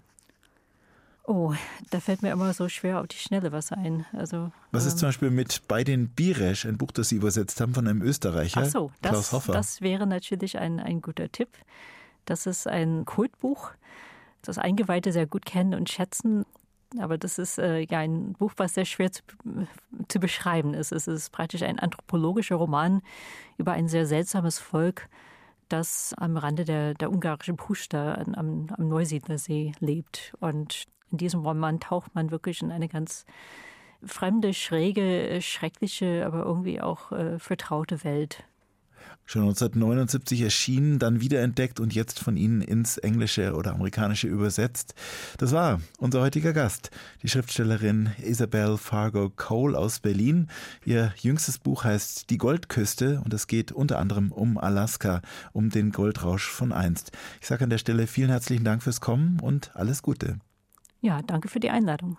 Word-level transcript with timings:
Oh, 1.30 1.53
da 1.89 1.99
fällt 1.99 2.21
mir 2.21 2.32
immer 2.32 2.53
so 2.53 2.69
schwer 2.69 3.01
auf 3.01 3.07
die 3.07 3.17
Schnelle 3.17 3.51
was 3.51 3.73
ein. 3.73 4.05
Also, 4.13 4.51
was 4.71 4.86
ist 4.86 4.93
ähm, 4.93 4.99
zum 4.99 5.07
Beispiel 5.09 5.30
mit 5.30 5.67
Bei 5.67 5.84
den 5.84 6.07
Biresch, 6.07 6.65
ein 6.65 6.78
Buch, 6.78 6.91
das 6.93 7.09
Sie 7.09 7.17
übersetzt 7.17 7.59
haben 7.59 7.73
von 7.73 7.86
einem 7.86 8.01
Österreicher, 8.01 8.61
ach 8.61 8.69
so, 8.69 8.91
das, 9.01 9.11
Klaus 9.11 9.32
Hoffer? 9.34 9.51
Das 9.51 9.82
wäre 9.82 10.07
natürlich 10.07 10.57
ein, 10.57 10.80
ein 10.80 11.01
guter 11.01 11.30
Tipp. 11.30 11.49
Das 12.23 12.45
ist 12.45 12.65
ein 12.65 13.03
Kultbuch, 13.03 13.71
das 14.41 14.57
Eingeweihte 14.57 15.11
sehr 15.11 15.28
gut 15.28 15.45
kennen 15.45 15.73
und 15.73 15.89
schätzen. 15.89 16.45
Aber 17.00 17.18
das 17.18 17.38
ist 17.38 17.58
äh, 17.60 17.80
ja 17.80 18.00
ein 18.00 18.34
Buch, 18.34 18.54
was 18.58 18.74
sehr 18.74 18.86
schwer 18.86 19.12
zu, 19.12 19.22
zu 20.08 20.20
beschreiben 20.20 20.74
ist. 20.74 20.92
Es 20.92 21.08
ist 21.08 21.32
praktisch 21.32 21.64
ein 21.64 21.80
anthropologischer 21.80 22.56
Roman 22.56 23.02
über 23.58 23.74
ein 23.74 23.88
sehr 23.88 24.06
seltsames 24.06 24.60
Volk, 24.60 25.10
das 25.70 26.14
am 26.18 26.38
Rande 26.38 26.64
der, 26.64 26.94
der 26.94 27.12
ungarischen 27.12 27.58
Puszta 27.58 28.16
am, 28.16 28.68
am 28.70 28.88
Neusiedlersee 28.88 29.74
lebt. 29.80 30.34
Und 30.40 30.86
in 31.12 31.18
diesem 31.18 31.46
Roman 31.46 31.80
taucht 31.80 32.16
man 32.16 32.32
wirklich 32.32 32.62
in 32.62 32.72
eine 32.72 32.88
ganz 32.88 33.26
fremde, 34.04 34.54
schräge, 34.54 35.40
schreckliche, 35.42 36.26
aber 36.26 36.44
irgendwie 36.44 36.82
auch 36.82 37.12
äh, 37.12 37.40
vertraute 37.40 38.04
Welt. 38.04 38.46
Schon 39.26 39.41
1979 39.41 40.41
erschienen, 40.41 41.00
dann 41.00 41.20
wiederentdeckt 41.20 41.80
und 41.82 41.93
jetzt 41.93 42.20
von 42.20 42.38
Ihnen 42.38 42.62
ins 42.62 42.98
Englische 42.98 43.56
oder 43.56 43.74
Amerikanische 43.74 44.28
übersetzt. 44.28 44.95
Das 45.38 45.52
war 45.52 45.82
unser 45.98 46.22
heutiger 46.22 46.54
Gast, 46.54 46.91
die 47.24 47.28
Schriftstellerin 47.28 48.12
Isabel 48.24 48.78
Fargo 48.78 49.30
Cole 49.30 49.78
aus 49.78 50.00
Berlin. 50.00 50.48
Ihr 50.86 51.14
jüngstes 51.18 51.58
Buch 51.58 51.84
heißt 51.84 52.30
Die 52.30 52.38
Goldküste 52.38 53.22
und 53.24 53.34
es 53.34 53.48
geht 53.48 53.72
unter 53.72 54.00
anderem 54.00 54.32
um 54.32 54.58
Alaska, 54.58 55.22
um 55.52 55.70
den 55.70 55.91
Goldrausch 55.91 56.48
von 56.50 56.72
einst. 56.72 57.12
Ich 57.41 57.48
sage 57.48 57.66
an 57.66 57.70
der 57.70 57.80
Stelle 57.80 58.08
vielen 58.08 58.30
herzlichen 58.30 58.64
Dank 58.64 58.82
fürs 58.82 59.02
Kommen 59.02 59.39
und 59.41 59.76
alles 59.76 60.02
Gute. 60.02 60.39
Ja, 61.02 61.22
danke 61.22 61.48
für 61.48 61.60
die 61.60 61.70
Einladung. 61.70 62.18